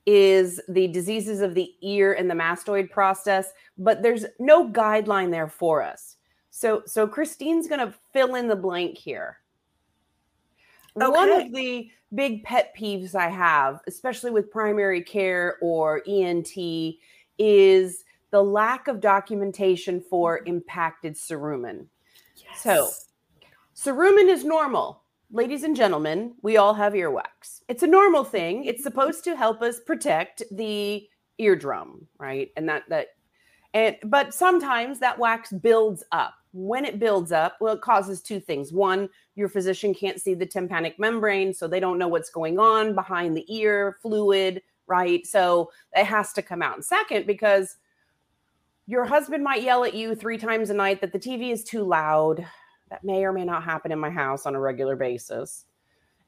is 0.05 0.59
the 0.69 0.87
diseases 0.87 1.41
of 1.41 1.53
the 1.53 1.73
ear 1.81 2.13
and 2.13 2.29
the 2.29 2.35
mastoid 2.35 2.89
process, 2.89 3.51
but 3.77 4.01
there's 4.01 4.25
no 4.39 4.69
guideline 4.69 5.31
there 5.31 5.47
for 5.47 5.83
us. 5.83 6.17
So, 6.49 6.83
so 6.85 7.07
Christine's 7.07 7.67
going 7.67 7.79
to 7.85 7.93
fill 8.11 8.35
in 8.35 8.47
the 8.47 8.55
blank 8.55 8.97
here. 8.97 9.37
Okay. 10.97 11.07
One 11.07 11.31
of 11.31 11.51
the 11.53 11.89
big 12.13 12.43
pet 12.43 12.73
peeves 12.77 13.15
I 13.15 13.29
have, 13.29 13.81
especially 13.87 14.31
with 14.31 14.51
primary 14.51 15.01
care 15.01 15.57
or 15.61 16.01
ENT, 16.07 16.51
is 17.37 18.03
the 18.31 18.43
lack 18.43 18.87
of 18.87 18.99
documentation 18.99 20.01
for 20.01 20.41
impacted 20.45 21.13
cerumen. 21.15 21.85
Yes. 22.35 22.63
So, 22.63 22.89
Cerumen 23.79 24.27
is 24.27 24.43
normal. 24.43 25.03
Ladies 25.31 25.63
and 25.63 25.75
gentlemen, 25.75 26.33
we 26.41 26.57
all 26.57 26.73
have 26.73 26.93
earwax. 26.93 27.61
It's 27.67 27.83
a 27.83 27.87
normal 27.87 28.23
thing. 28.23 28.65
It's 28.65 28.81
supposed 28.81 29.23
to 29.25 29.35
help 29.35 29.61
us 29.61 29.79
protect 29.79 30.41
the 30.49 31.07
eardrum, 31.37 32.07
right? 32.17 32.49
And 32.57 32.67
that 32.67 32.83
that 32.89 33.09
and 33.75 33.95
but 34.05 34.33
sometimes 34.33 34.99
that 34.99 35.19
wax 35.19 35.51
builds 35.51 36.03
up. 36.11 36.33
When 36.51 36.83
it 36.83 36.97
builds 36.97 37.31
up, 37.31 37.57
well, 37.61 37.75
it 37.75 37.81
causes 37.81 38.23
two 38.23 38.39
things. 38.39 38.73
One, 38.73 39.07
your 39.35 39.49
physician 39.49 39.93
can't 39.93 40.19
see 40.19 40.33
the 40.33 40.47
tympanic 40.47 40.97
membrane, 40.97 41.53
so 41.53 41.67
they 41.67 41.79
don't 41.79 41.99
know 41.99 42.07
what's 42.07 42.31
going 42.31 42.57
on 42.57 42.95
behind 42.95 43.37
the 43.37 43.45
ear 43.55 43.97
fluid, 44.01 44.63
right? 44.87 45.27
So 45.27 45.69
it 45.95 46.05
has 46.05 46.33
to 46.33 46.41
come 46.41 46.63
out. 46.63 46.73
And 46.73 46.83
second, 46.83 47.27
because 47.27 47.77
your 48.87 49.05
husband 49.05 49.43
might 49.43 49.61
yell 49.61 49.83
at 49.83 49.93
you 49.93 50.15
three 50.15 50.39
times 50.39 50.71
a 50.71 50.73
night 50.73 51.01
that 51.01 51.13
the 51.13 51.19
TV 51.19 51.51
is 51.51 51.63
too 51.63 51.83
loud, 51.83 52.43
that 52.89 53.03
may 53.03 53.23
or 53.23 53.31
may 53.31 53.45
not 53.45 53.63
happen 53.63 53.91
in 53.91 53.99
my 53.99 54.09
house 54.09 54.45
on 54.45 54.55
a 54.55 54.59
regular 54.59 54.95
basis. 54.95 55.65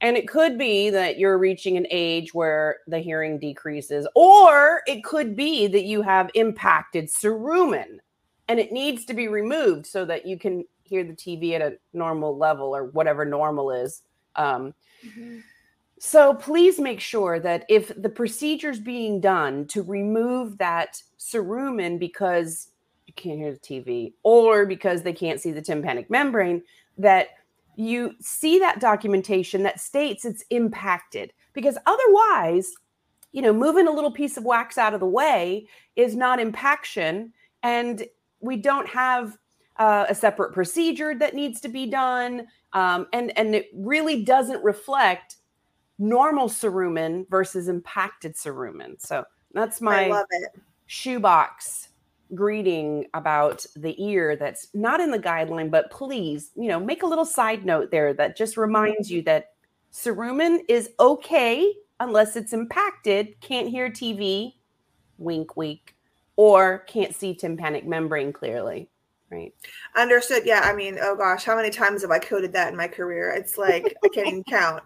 And 0.02 0.17
it 0.17 0.28
could 0.28 0.58
be 0.58 0.89
that 0.89 1.19
you're 1.19 1.38
reaching 1.38 1.78
an 1.78 1.86
age 1.91 2.34
where 2.34 2.78
the 2.88 3.00
hearing 3.00 3.38
decreases, 3.38 4.08
or 4.15 4.82
it 4.88 5.04
could 5.04 5.36
be 5.36 5.67
that 5.67 5.84
you 5.84 6.02
have 6.02 6.32
impacted 6.34 7.08
cerumen 7.08 8.00
and 8.47 8.60
it 8.60 8.71
needs 8.71 9.06
to 9.06 9.13
be 9.13 9.28
removed 9.28 9.86
so 9.86 10.04
that 10.06 10.26
you 10.26 10.38
can 10.38 10.65
hear 10.84 11.04
the 11.04 11.13
TV 11.13 11.54
at 11.54 11.62
a 11.62 11.78
normal 11.93 12.36
level 12.36 12.76
or 12.76 12.86
whatever 12.86 13.26
normal 13.26 13.71
is. 13.71 14.02
Um, 14.36 14.74
mm-hmm. 15.06 15.39
So 16.00 16.34
please 16.34 16.80
make 16.80 17.00
sure 17.00 17.39
that 17.39 17.63
if 17.69 17.91
the 17.95 18.10
procedure's 18.10 18.80
being 18.80 19.21
done 19.21 19.67
to 19.67 19.84
remove 19.84 20.58
that 20.58 21.02
cerumen 21.19 22.00
because 22.00 22.70
can't 23.15 23.39
hear 23.39 23.54
the 23.54 23.60
TV, 23.60 24.13
or 24.24 24.65
because 24.65 25.04
they 25.04 25.13
can't 25.13 25.39
see 25.39 25.52
the 25.52 25.62
tympanic 25.62 26.10
membrane, 26.10 26.63
that 26.97 27.30
you 27.76 28.13
see 28.19 28.60
that 28.60 28.80
documentation 28.80 29.63
that 29.63 29.80
states 29.80 30.26
it's 30.26 30.43
impacted. 30.50 31.34
Because 31.54 31.78
otherwise, 31.86 32.71
you 33.32 33.41
know, 33.41 33.54
moving 33.54 33.88
a 33.88 33.91
little 33.91 34.12
piece 34.12 34.38
of 34.38 34.43
wax 34.43 34.78
out 34.78 34.93
of 34.93 35.00
the 35.00 35.06
way 35.06 35.67
is 35.95 36.15
not 36.15 36.39
impaction. 36.39 37.34
And 37.63 38.06
we 38.39 38.58
don't 38.58 38.88
have 38.88 39.38
uh, 39.78 40.06
a 40.10 40.15
separate 40.15 40.54
procedure 40.54 41.15
that 41.15 41.34
needs 41.34 41.62
to 41.62 41.69
be 41.69 41.88
done, 41.88 42.47
um, 42.74 43.08
and 43.13 43.36
and 43.38 43.56
it 43.56 43.69
really 43.74 44.24
doesn't 44.24 44.63
reflect 44.63 45.38
normal 45.97 46.50
cerumen 46.50 47.28
versus 47.30 47.67
impacted 47.67 48.36
cerumen. 48.36 49.02
So 49.02 49.24
that's 49.54 49.82
my 49.82 50.06
I 50.06 50.08
love 50.10 50.26
it. 50.30 50.52
shoebox 50.88 51.89
greeting 52.34 53.06
about 53.13 53.65
the 53.76 54.02
ear 54.04 54.36
that's 54.36 54.67
not 54.74 55.00
in 55.00 55.12
the 55.12 55.20
guideline, 55.20 55.70
but 55.70 55.91
please, 55.91 56.52
you 56.56 56.70
know, 56.70 56.80
make 56.80 57.04
a 57.04 57.08
little 57.08 57.26
side 57.26 57.65
note 57.65 57.91
there 57.91 58.13
that 58.13 58.38
just 58.38 58.58
reminds 58.58 59.12
you 59.12 59.22
that 59.24 59.52
cerumen 59.91 60.60
is 60.67 60.89
okay 61.00 61.74
unless 62.00 62.36
it's 62.36 62.54
impacted, 62.54 63.39
can't 63.41 63.70
hear 63.70 63.89
TV, 63.89 64.54
wink, 65.17 65.56
wink, 65.56 65.96
or 66.36 66.80
can't 66.80 67.15
see 67.15 67.36
tympanic 67.36 67.86
membrane 67.86 68.34
clearly. 68.34 68.89
Right. 69.30 69.54
Understood. 69.96 70.44
Yeah. 70.46 70.62
I 70.63 70.74
mean, 70.74 70.98
oh 71.02 71.15
gosh, 71.15 71.46
how 71.46 71.56
many 71.56 71.70
times 71.70 72.02
have 72.02 72.12
I 72.12 72.20
coded 72.20 72.52
that 72.54 72.70
in 72.70 72.76
my 72.76 72.88
career? 72.88 73.32
It's 73.32 73.58
like 73.58 73.96
I 74.04 74.08
can't 74.10 74.28
even 74.28 74.44
count. 74.44 74.84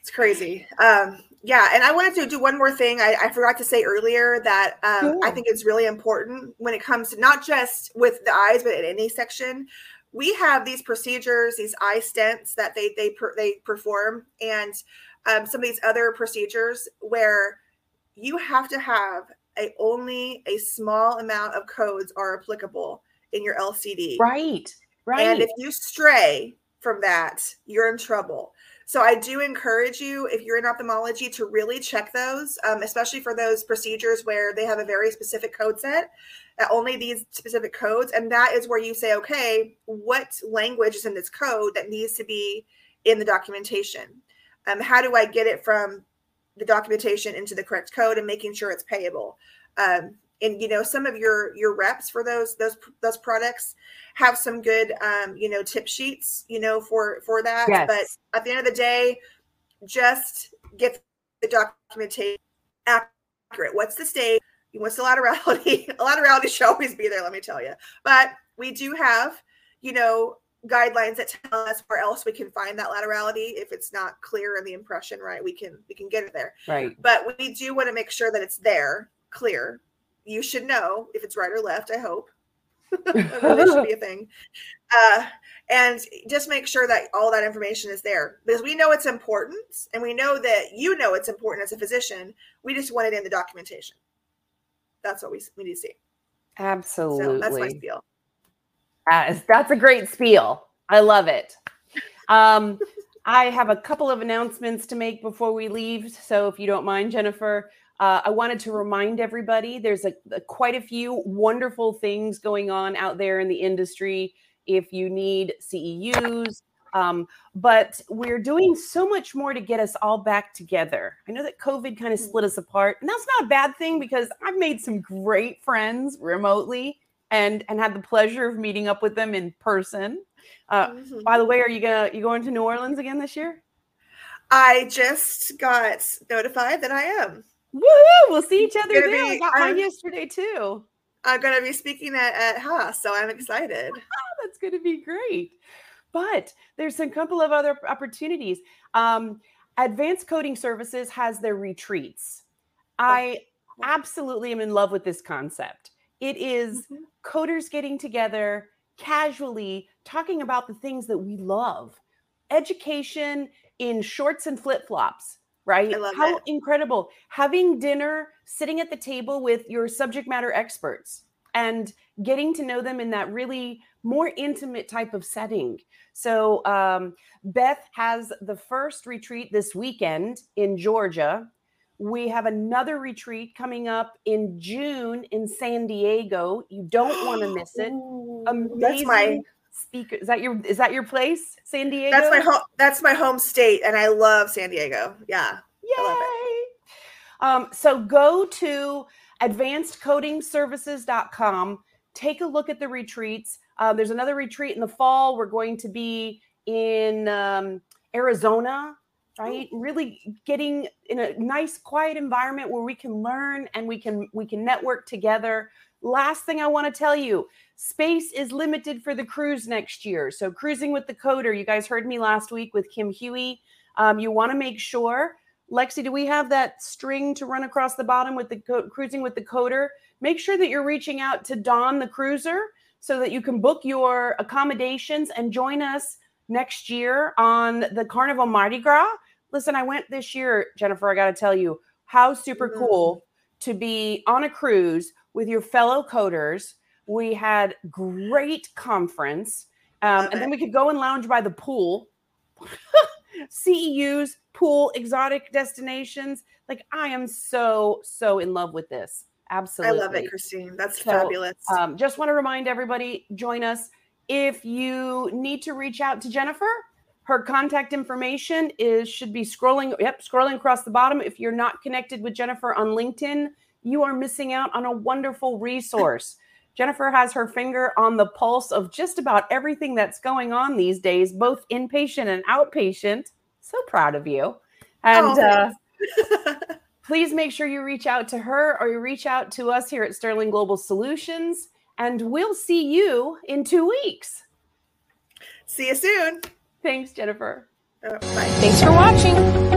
It's 0.00 0.10
crazy. 0.10 0.66
Um, 0.78 1.22
yeah, 1.42 1.70
and 1.72 1.82
I 1.82 1.92
wanted 1.92 2.14
to 2.16 2.26
do 2.26 2.40
one 2.40 2.58
more 2.58 2.70
thing. 2.70 3.00
I, 3.00 3.16
I 3.22 3.30
forgot 3.30 3.56
to 3.58 3.64
say 3.64 3.82
earlier 3.82 4.40
that 4.44 4.74
um, 4.82 5.18
I 5.22 5.30
think 5.30 5.46
it's 5.48 5.64
really 5.64 5.86
important 5.86 6.54
when 6.58 6.74
it 6.74 6.82
comes 6.82 7.10
to 7.10 7.20
not 7.20 7.44
just 7.44 7.92
with 7.94 8.24
the 8.24 8.32
eyes, 8.32 8.62
but 8.62 8.74
in 8.74 8.84
any 8.84 9.08
section. 9.08 9.66
We 10.12 10.34
have 10.34 10.64
these 10.64 10.82
procedures, 10.82 11.56
these 11.56 11.74
eye 11.80 12.02
stents 12.02 12.54
that 12.56 12.74
they 12.74 12.92
they 12.96 13.10
per, 13.10 13.32
they 13.36 13.54
perform, 13.64 14.26
and 14.40 14.74
um, 15.26 15.46
some 15.46 15.60
of 15.60 15.66
these 15.66 15.80
other 15.82 16.12
procedures 16.12 16.88
where 17.00 17.58
you 18.16 18.36
have 18.36 18.68
to 18.68 18.78
have 18.78 19.24
a 19.58 19.72
only 19.78 20.42
a 20.46 20.58
small 20.58 21.18
amount 21.18 21.54
of 21.54 21.66
codes 21.66 22.12
are 22.16 22.38
applicable 22.38 23.02
in 23.32 23.42
your 23.44 23.56
LCD. 23.56 24.16
Right. 24.18 24.68
Right. 25.06 25.26
And 25.26 25.40
if 25.40 25.50
you 25.56 25.72
stray 25.72 26.56
from 26.80 27.00
that, 27.00 27.42
you're 27.66 27.90
in 27.90 27.98
trouble. 27.98 28.52
So 28.90 29.02
I 29.02 29.14
do 29.14 29.38
encourage 29.38 30.00
you, 30.00 30.26
if 30.26 30.42
you're 30.42 30.58
in 30.58 30.66
ophthalmology, 30.66 31.28
to 31.28 31.46
really 31.46 31.78
check 31.78 32.12
those, 32.12 32.58
um, 32.68 32.82
especially 32.82 33.20
for 33.20 33.36
those 33.36 33.62
procedures 33.62 34.24
where 34.24 34.52
they 34.52 34.64
have 34.64 34.80
a 34.80 34.84
very 34.84 35.12
specific 35.12 35.56
code 35.56 35.78
set, 35.78 36.10
uh, 36.58 36.66
only 36.72 36.96
these 36.96 37.24
specific 37.30 37.72
codes. 37.72 38.10
And 38.10 38.32
that 38.32 38.50
is 38.52 38.66
where 38.66 38.80
you 38.80 38.92
say, 38.92 39.14
okay, 39.14 39.76
what 39.84 40.32
language 40.42 40.96
is 40.96 41.06
in 41.06 41.14
this 41.14 41.30
code 41.30 41.70
that 41.76 41.88
needs 41.88 42.14
to 42.14 42.24
be 42.24 42.66
in 43.04 43.20
the 43.20 43.24
documentation? 43.24 44.22
Um, 44.66 44.80
how 44.80 45.00
do 45.00 45.14
I 45.14 45.24
get 45.24 45.46
it 45.46 45.64
from 45.64 46.04
the 46.56 46.64
documentation 46.64 47.36
into 47.36 47.54
the 47.54 47.62
correct 47.62 47.92
code 47.94 48.18
and 48.18 48.26
making 48.26 48.54
sure 48.54 48.72
it's 48.72 48.82
payable? 48.82 49.38
Um, 49.76 50.16
and 50.42 50.60
you 50.60 50.68
know 50.68 50.82
some 50.82 51.06
of 51.06 51.16
your 51.16 51.54
your 51.56 51.74
reps 51.74 52.08
for 52.08 52.24
those 52.24 52.56
those 52.56 52.76
those 53.02 53.16
products 53.18 53.74
have 54.14 54.36
some 54.36 54.62
good 54.62 54.92
um 55.02 55.36
you 55.36 55.48
know 55.48 55.62
tip 55.62 55.86
sheets 55.86 56.44
you 56.48 56.60
know 56.60 56.80
for 56.80 57.20
for 57.24 57.42
that. 57.42 57.66
Yes. 57.68 57.86
but 57.86 58.38
at 58.38 58.44
the 58.44 58.50
end 58.50 58.60
of 58.60 58.64
the 58.64 58.72
day 58.72 59.18
just 59.86 60.54
get 60.76 61.02
the 61.40 61.48
documentation 61.48 62.36
accurate. 62.86 63.74
What's 63.74 63.94
the 63.94 64.04
state? 64.04 64.42
What's 64.74 64.96
the 64.96 65.02
laterality? 65.02 65.88
A 65.88 65.94
laterality 65.94 66.48
should 66.48 66.66
always 66.66 66.94
be 66.94 67.08
there 67.08 67.22
let 67.22 67.32
me 67.32 67.40
tell 67.40 67.62
you 67.62 67.74
but 68.04 68.30
we 68.56 68.70
do 68.70 68.94
have 68.94 69.42
you 69.82 69.92
know 69.92 70.36
guidelines 70.66 71.16
that 71.16 71.34
tell 71.48 71.60
us 71.60 71.82
where 71.86 72.00
else 72.00 72.26
we 72.26 72.32
can 72.32 72.50
find 72.50 72.78
that 72.78 72.90
laterality. 72.90 73.52
If 73.56 73.72
it's 73.72 73.94
not 73.94 74.20
clear 74.20 74.56
in 74.58 74.64
the 74.64 74.74
impression 74.74 75.20
right 75.20 75.42
we 75.42 75.52
can 75.52 75.78
we 75.88 75.94
can 75.94 76.08
get 76.08 76.24
it 76.24 76.32
there. 76.32 76.54
Right. 76.68 76.96
but 77.00 77.38
we 77.38 77.54
do 77.54 77.74
want 77.74 77.88
to 77.88 77.94
make 77.94 78.10
sure 78.10 78.30
that 78.32 78.42
it's 78.42 78.58
there 78.58 79.10
clear 79.30 79.80
you 80.30 80.42
should 80.42 80.66
know 80.66 81.08
if 81.14 81.24
it's 81.24 81.36
right 81.36 81.50
or 81.52 81.60
left 81.60 81.90
i 81.90 81.98
hope 81.98 82.30
that 83.04 83.68
should 83.72 83.86
be 83.86 83.92
a 83.92 83.96
thing 84.00 84.26
uh, 84.92 85.24
and 85.70 86.00
just 86.28 86.48
make 86.48 86.66
sure 86.66 86.88
that 86.88 87.04
all 87.14 87.30
that 87.30 87.44
information 87.44 87.90
is 87.90 88.02
there 88.02 88.38
because 88.44 88.62
we 88.62 88.74
know 88.74 88.90
it's 88.90 89.06
important 89.06 89.86
and 89.94 90.02
we 90.02 90.12
know 90.12 90.40
that 90.40 90.64
you 90.74 90.96
know 90.96 91.14
it's 91.14 91.28
important 91.28 91.62
as 91.62 91.72
a 91.72 91.78
physician 91.78 92.34
we 92.64 92.74
just 92.74 92.92
want 92.92 93.06
it 93.06 93.14
in 93.14 93.22
the 93.22 93.30
documentation 93.30 93.96
that's 95.04 95.22
what 95.22 95.30
we, 95.30 95.40
we 95.56 95.64
need 95.64 95.74
to 95.74 95.80
see 95.80 95.92
Absolutely. 96.58 97.24
so 97.24 97.38
that's 97.38 97.58
my 97.58 97.68
spiel 97.68 98.02
Yes, 99.10 99.42
that's 99.48 99.70
a 99.70 99.76
great 99.76 100.08
spiel. 100.08 100.66
I 100.88 101.00
love 101.00 101.26
it. 101.26 101.56
Um, 102.28 102.78
I 103.24 103.46
have 103.46 103.68
a 103.68 103.76
couple 103.76 104.10
of 104.10 104.20
announcements 104.20 104.86
to 104.86 104.96
make 104.96 105.20
before 105.20 105.52
we 105.52 105.68
leave. 105.68 106.12
So, 106.12 106.48
if 106.48 106.58
you 106.58 106.66
don't 106.66 106.84
mind, 106.84 107.10
Jennifer, 107.10 107.70
uh, 108.00 108.22
I 108.24 108.30
wanted 108.30 108.58
to 108.60 108.72
remind 108.72 109.20
everybody 109.20 109.78
there's 109.78 110.04
a, 110.04 110.14
a- 110.32 110.40
quite 110.40 110.74
a 110.74 110.80
few 110.80 111.22
wonderful 111.26 111.92
things 111.92 112.38
going 112.38 112.70
on 112.70 112.96
out 112.96 113.18
there 113.18 113.38
in 113.40 113.48
the 113.48 113.54
industry. 113.60 114.34
If 114.66 114.92
you 114.92 115.08
need 115.10 115.54
CEUs, 115.60 116.62
um, 116.92 117.26
but 117.54 118.00
we're 118.08 118.38
doing 118.40 118.74
so 118.74 119.08
much 119.08 119.34
more 119.34 119.52
to 119.52 119.60
get 119.60 119.80
us 119.80 119.94
all 120.02 120.18
back 120.18 120.54
together. 120.54 121.16
I 121.28 121.32
know 121.32 121.42
that 121.42 121.58
COVID 121.58 121.96
kind 121.98 122.12
of 122.12 122.18
split 122.18 122.42
us 122.44 122.56
apart, 122.58 122.96
and 123.00 123.08
that's 123.08 123.26
not 123.38 123.46
a 123.46 123.48
bad 123.48 123.76
thing 123.76 124.00
because 124.00 124.28
I've 124.42 124.56
made 124.58 124.80
some 124.80 125.00
great 125.00 125.62
friends 125.62 126.18
remotely 126.20 126.98
and 127.30 127.64
and 127.68 127.78
had 127.78 127.94
the 127.94 128.00
pleasure 128.00 128.48
of 128.48 128.58
meeting 128.58 128.88
up 128.88 129.02
with 129.02 129.14
them 129.14 129.34
in 129.34 129.54
person. 129.60 130.24
Uh, 130.68 130.88
Mhm. 130.90 131.22
by 131.22 131.38
the 131.38 131.44
way, 131.44 131.60
are 131.60 131.68
you 131.68 131.80
gonna 131.80 132.10
you 132.12 132.22
going 132.22 132.42
to 132.44 132.50
New 132.50 132.62
Orleans 132.64 132.98
again 132.98 133.18
this 133.18 133.36
year? 133.36 133.62
i 134.52 134.84
just 134.90 135.52
got 135.60 136.04
notified 136.28 136.82
that 136.82 136.90
i 136.90 137.04
am 137.04 137.44
Woo! 137.72 137.82
We'll 138.28 138.42
see 138.42 138.64
each 138.64 138.76
other 138.76 138.94
there. 138.94 139.24
I 139.24 139.38
got 139.38 139.52
mine 139.58 139.78
yesterday 139.78 140.26
too. 140.26 140.84
i'm 141.24 141.40
going 141.40 141.56
to 141.56 141.62
be 141.62 141.72
speaking 141.72 142.14
at, 142.14 142.34
at 142.34 142.58
haas 142.58 143.02
so 143.02 143.12
i'm 143.14 143.28
excited 143.30 143.92
Oh, 143.94 144.00
that's 144.42 144.58
going 144.58 144.72
to 144.72 144.80
be 144.80 145.02
great. 145.02 145.52
But 146.12 146.52
there's 146.76 146.98
a 146.98 147.06
couple 147.08 147.40
of 147.40 147.52
other 147.52 147.76
opportunities. 147.88 148.58
Um, 148.94 149.40
Advanced 149.78 150.26
Coding 150.26 150.56
Services 150.56 151.08
has 151.10 151.38
their 151.38 151.54
retreats. 151.54 152.42
I 152.98 153.40
absolutely 153.82 154.50
am 154.50 154.60
in 154.60 154.70
love 154.74 154.90
with 154.92 155.04
this 155.04 155.20
concept. 155.22 155.92
It 156.20 156.36
is 156.36 156.86
Mhm. 156.90 156.96
coders 157.24 157.70
getting 157.70 157.96
together 157.96 158.70
casually 158.96 159.88
talking 160.04 160.42
about 160.42 160.66
the 160.66 160.74
things 160.74 161.06
that 161.06 161.16
we 161.18 161.36
love 161.36 161.98
education 162.50 163.48
in 163.78 164.02
shorts 164.02 164.46
and 164.46 164.58
flip-flops 164.58 165.38
right 165.70 165.94
I 165.94 165.98
love 165.98 166.14
how 166.16 166.36
it. 166.36 166.42
incredible 166.46 167.08
having 167.28 167.78
dinner 167.78 168.28
sitting 168.44 168.80
at 168.80 168.90
the 168.90 168.96
table 168.96 169.42
with 169.42 169.62
your 169.68 169.86
subject 169.86 170.28
matter 170.28 170.52
experts 170.52 171.22
and 171.54 171.92
getting 172.22 172.52
to 172.54 172.64
know 172.64 172.82
them 172.82 173.00
in 173.00 173.10
that 173.10 173.32
really 173.32 173.80
more 174.02 174.32
intimate 174.36 174.88
type 174.88 175.14
of 175.14 175.24
setting 175.24 175.78
so 176.12 176.64
um, 176.66 177.14
beth 177.44 177.84
has 177.94 178.32
the 178.40 178.56
first 178.56 179.06
retreat 179.06 179.50
this 179.52 179.74
weekend 179.74 180.40
in 180.56 180.76
georgia 180.76 181.46
we 181.98 182.28
have 182.28 182.46
another 182.46 182.98
retreat 182.98 183.54
coming 183.54 183.86
up 183.86 184.14
in 184.24 184.58
June 184.58 185.22
in 185.32 185.46
San 185.46 185.86
Diego. 185.86 186.62
You 186.70 186.86
don't 186.88 187.26
want 187.26 187.42
to 187.42 187.54
miss 187.54 187.72
it. 187.76 187.92
Amazing 188.46 188.78
that's 188.78 189.04
my 189.04 189.38
speaker. 189.80 190.16
Is 190.16 190.26
that 190.26 190.40
your 190.40 190.60
is 190.62 190.76
that 190.76 190.92
your 190.92 191.02
place, 191.02 191.56
San 191.64 191.90
Diego? 191.90 192.10
that's 192.10 192.30
my 192.30 192.40
home 192.40 192.62
that's 192.76 193.02
my 193.02 193.14
home 193.14 193.38
state 193.38 193.82
and 193.84 193.96
i 193.96 194.08
love 194.08 194.50
san 194.50 194.70
diego 194.70 195.14
yeah 195.28 195.58
Yay! 195.82 196.64
Um, 197.40 197.68
so 197.72 198.00
go 198.00 198.46
to 198.46 199.06
advancedcodingservices.com. 199.42 201.78
Take 202.14 202.40
a 202.40 202.46
look 202.46 202.68
at 202.68 202.80
the 202.80 202.88
retreats. 202.88 203.60
Uh, 203.78 203.92
there's 203.92 204.10
another 204.10 204.34
retreat 204.34 204.74
in 204.74 204.80
the 204.80 204.88
fall. 204.88 205.36
We're 205.36 205.46
going 205.46 205.76
to 205.78 205.88
be 205.88 206.42
in 206.66 207.28
um, 207.28 207.80
Arizona, 208.14 208.94
right? 209.38 209.68
Really 209.72 210.20
getting 210.44 210.88
in 211.08 211.20
a 211.20 211.32
nice, 211.38 211.78
quiet 211.78 212.18
environment 212.18 212.70
where 212.70 212.82
we 212.82 212.94
can 212.94 213.14
learn 213.14 213.66
and 213.74 213.88
we 213.88 213.98
can 213.98 214.28
we 214.34 214.44
can 214.44 214.62
network 214.64 215.06
together. 215.06 215.70
Last 216.02 216.44
thing 216.44 216.60
I 216.60 216.66
want 216.66 216.92
to 216.92 216.98
tell 216.98 217.16
you: 217.16 217.48
space 217.76 218.32
is 218.32 218.52
limited 218.52 219.02
for 219.02 219.14
the 219.14 219.24
cruise 219.24 219.68
next 219.68 220.04
year. 220.04 220.30
So 220.30 220.50
cruising 220.50 220.92
with 220.92 221.06
the 221.06 221.14
coder. 221.14 221.56
You 221.56 221.64
guys 221.64 221.86
heard 221.86 222.06
me 222.06 222.18
last 222.18 222.50
week 222.50 222.74
with 222.74 222.90
Kim 222.90 223.10
Huey. 223.10 223.60
Um, 223.96 224.18
you 224.18 224.30
want 224.30 224.52
to 224.52 224.58
make 224.58 224.78
sure 224.78 225.36
Lexi, 225.70 226.02
do 226.02 226.10
we 226.10 226.26
have 226.26 226.50
that 226.50 226.82
string 226.82 227.34
to 227.36 227.46
run 227.46 227.62
across 227.64 227.94
the 227.94 228.04
bottom 228.04 228.34
with 228.34 228.48
the 228.48 228.56
co- 228.56 228.88
cruising 228.88 229.22
with 229.22 229.34
the 229.34 229.44
coder? 229.44 229.88
Make 230.20 230.40
sure 230.40 230.58
that 230.58 230.68
you're 230.68 230.84
reaching 230.84 231.20
out 231.20 231.44
to 231.44 231.56
Don 231.56 231.98
the 231.98 232.08
cruiser 232.08 232.60
so 232.98 233.20
that 233.20 233.30
you 233.30 233.40
can 233.40 233.60
book 233.60 233.82
your 233.84 234.34
accommodations 234.38 235.30
and 235.36 235.52
join 235.52 235.80
us 235.80 236.18
next 236.48 236.90
year 236.90 237.34
on 237.38 237.86
the 237.92 238.04
Carnival 238.04 238.46
Mardi 238.46 238.78
Gras. 238.78 239.06
Listen, 239.52 239.76
I 239.76 239.84
went 239.84 240.10
this 240.10 240.34
year, 240.34 240.66
Jennifer. 240.76 241.08
I 241.08 241.14
got 241.14 241.26
to 241.26 241.32
tell 241.32 241.54
you 241.54 241.80
how 242.04 242.34
super 242.34 242.68
cool 242.68 243.24
to 243.60 243.72
be 243.72 244.24
on 244.26 244.44
a 244.44 244.50
cruise 244.50 245.12
with 245.34 245.48
your 245.48 245.60
fellow 245.60 246.04
coders. 246.08 246.74
We 247.06 247.34
had 247.34 247.74
great 247.90 248.68
conference, 248.74 249.66
um, 250.02 250.28
and 250.32 250.40
then 250.40 250.50
we 250.50 250.58
could 250.58 250.72
go 250.72 250.90
and 250.90 250.98
lounge 250.98 251.26
by 251.26 251.40
the 251.40 251.50
pool. 251.50 252.08
CEUs, 253.50 254.30
pool, 254.52 254.92
exotic 254.94 255.50
destinations. 255.52 256.42
Like 256.68 256.84
I 256.92 257.08
am 257.08 257.26
so 257.26 258.00
so 258.04 258.38
in 258.38 258.54
love 258.54 258.74
with 258.74 258.88
this. 258.88 259.24
Absolutely. 259.50 259.98
I 259.98 260.02
love 260.02 260.14
it, 260.14 260.28
Christine. 260.28 260.76
That's 260.76 261.02
So, 261.02 261.10
fabulous. 261.10 261.56
Um, 261.76 261.96
just 261.96 262.18
want 262.18 262.28
to 262.28 262.34
remind 262.34 262.68
everybody 262.68 263.26
join 263.34 263.64
us. 263.64 263.88
If 264.28 264.64
you 264.64 265.28
need 265.32 265.62
to 265.62 265.72
reach 265.72 266.00
out 266.00 266.20
to 266.20 266.30
Jennifer, 266.30 266.68
her 267.30 267.42
contact 267.42 267.92
information 267.92 268.72
is 268.78 269.08
should 269.08 269.32
be 269.32 269.42
scrolling 269.42 269.94
yep 270.00 270.20
scrolling 270.20 270.54
across 270.54 270.82
the 270.82 270.90
bottom 270.90 271.20
if 271.20 271.38
you're 271.38 271.52
not 271.52 271.80
connected 271.80 272.20
with 272.22 272.34
jennifer 272.34 272.74
on 272.74 272.88
linkedin 272.88 273.46
you 273.82 274.02
are 274.02 274.12
missing 274.12 274.52
out 274.52 274.74
on 274.74 274.84
a 274.86 274.92
wonderful 274.92 275.58
resource. 275.58 276.36
Jennifer 276.76 277.10
has 277.10 277.32
her 277.32 277.48
finger 277.48 277.92
on 277.98 278.16
the 278.16 278.26
pulse 278.26 278.70
of 278.72 278.92
just 278.92 279.18
about 279.18 279.44
everything 279.50 279.94
that's 279.94 280.20
going 280.20 280.52
on 280.52 280.76
these 280.76 280.98
days 281.00 281.32
both 281.32 281.66
inpatient 281.68 282.26
and 282.26 282.44
outpatient. 282.46 283.32
So 283.60 283.78
proud 283.86 284.14
of 284.14 284.26
you. 284.26 284.56
And 285.02 285.26
Oh, 285.38 285.42
uh, 285.42 286.54
please 287.04 287.32
make 287.32 287.52
sure 287.52 287.66
you 287.66 287.82
reach 287.82 288.06
out 288.06 288.28
to 288.28 288.38
her 288.38 288.80
or 288.80 288.88
you 288.88 289.00
reach 289.00 289.26
out 289.26 289.50
to 289.52 289.70
us 289.70 289.90
here 289.90 290.04
at 290.04 290.14
sterling 290.14 290.50
global 290.50 290.76
solutions 290.76 291.68
and 291.98 292.20
we'll 292.22 292.54
see 292.54 292.86
you 292.94 293.36
in 293.48 293.64
two 293.64 293.86
weeks. 293.88 294.42
See 295.66 295.88
you 295.88 295.94
soon. 295.94 296.40
thanks 296.82 297.12
jennifer. 297.12 297.68
Uh, 298.06 298.12
bye. 298.12 298.18
thanks 298.60 298.82
for 298.82 298.90
watching 298.92 299.69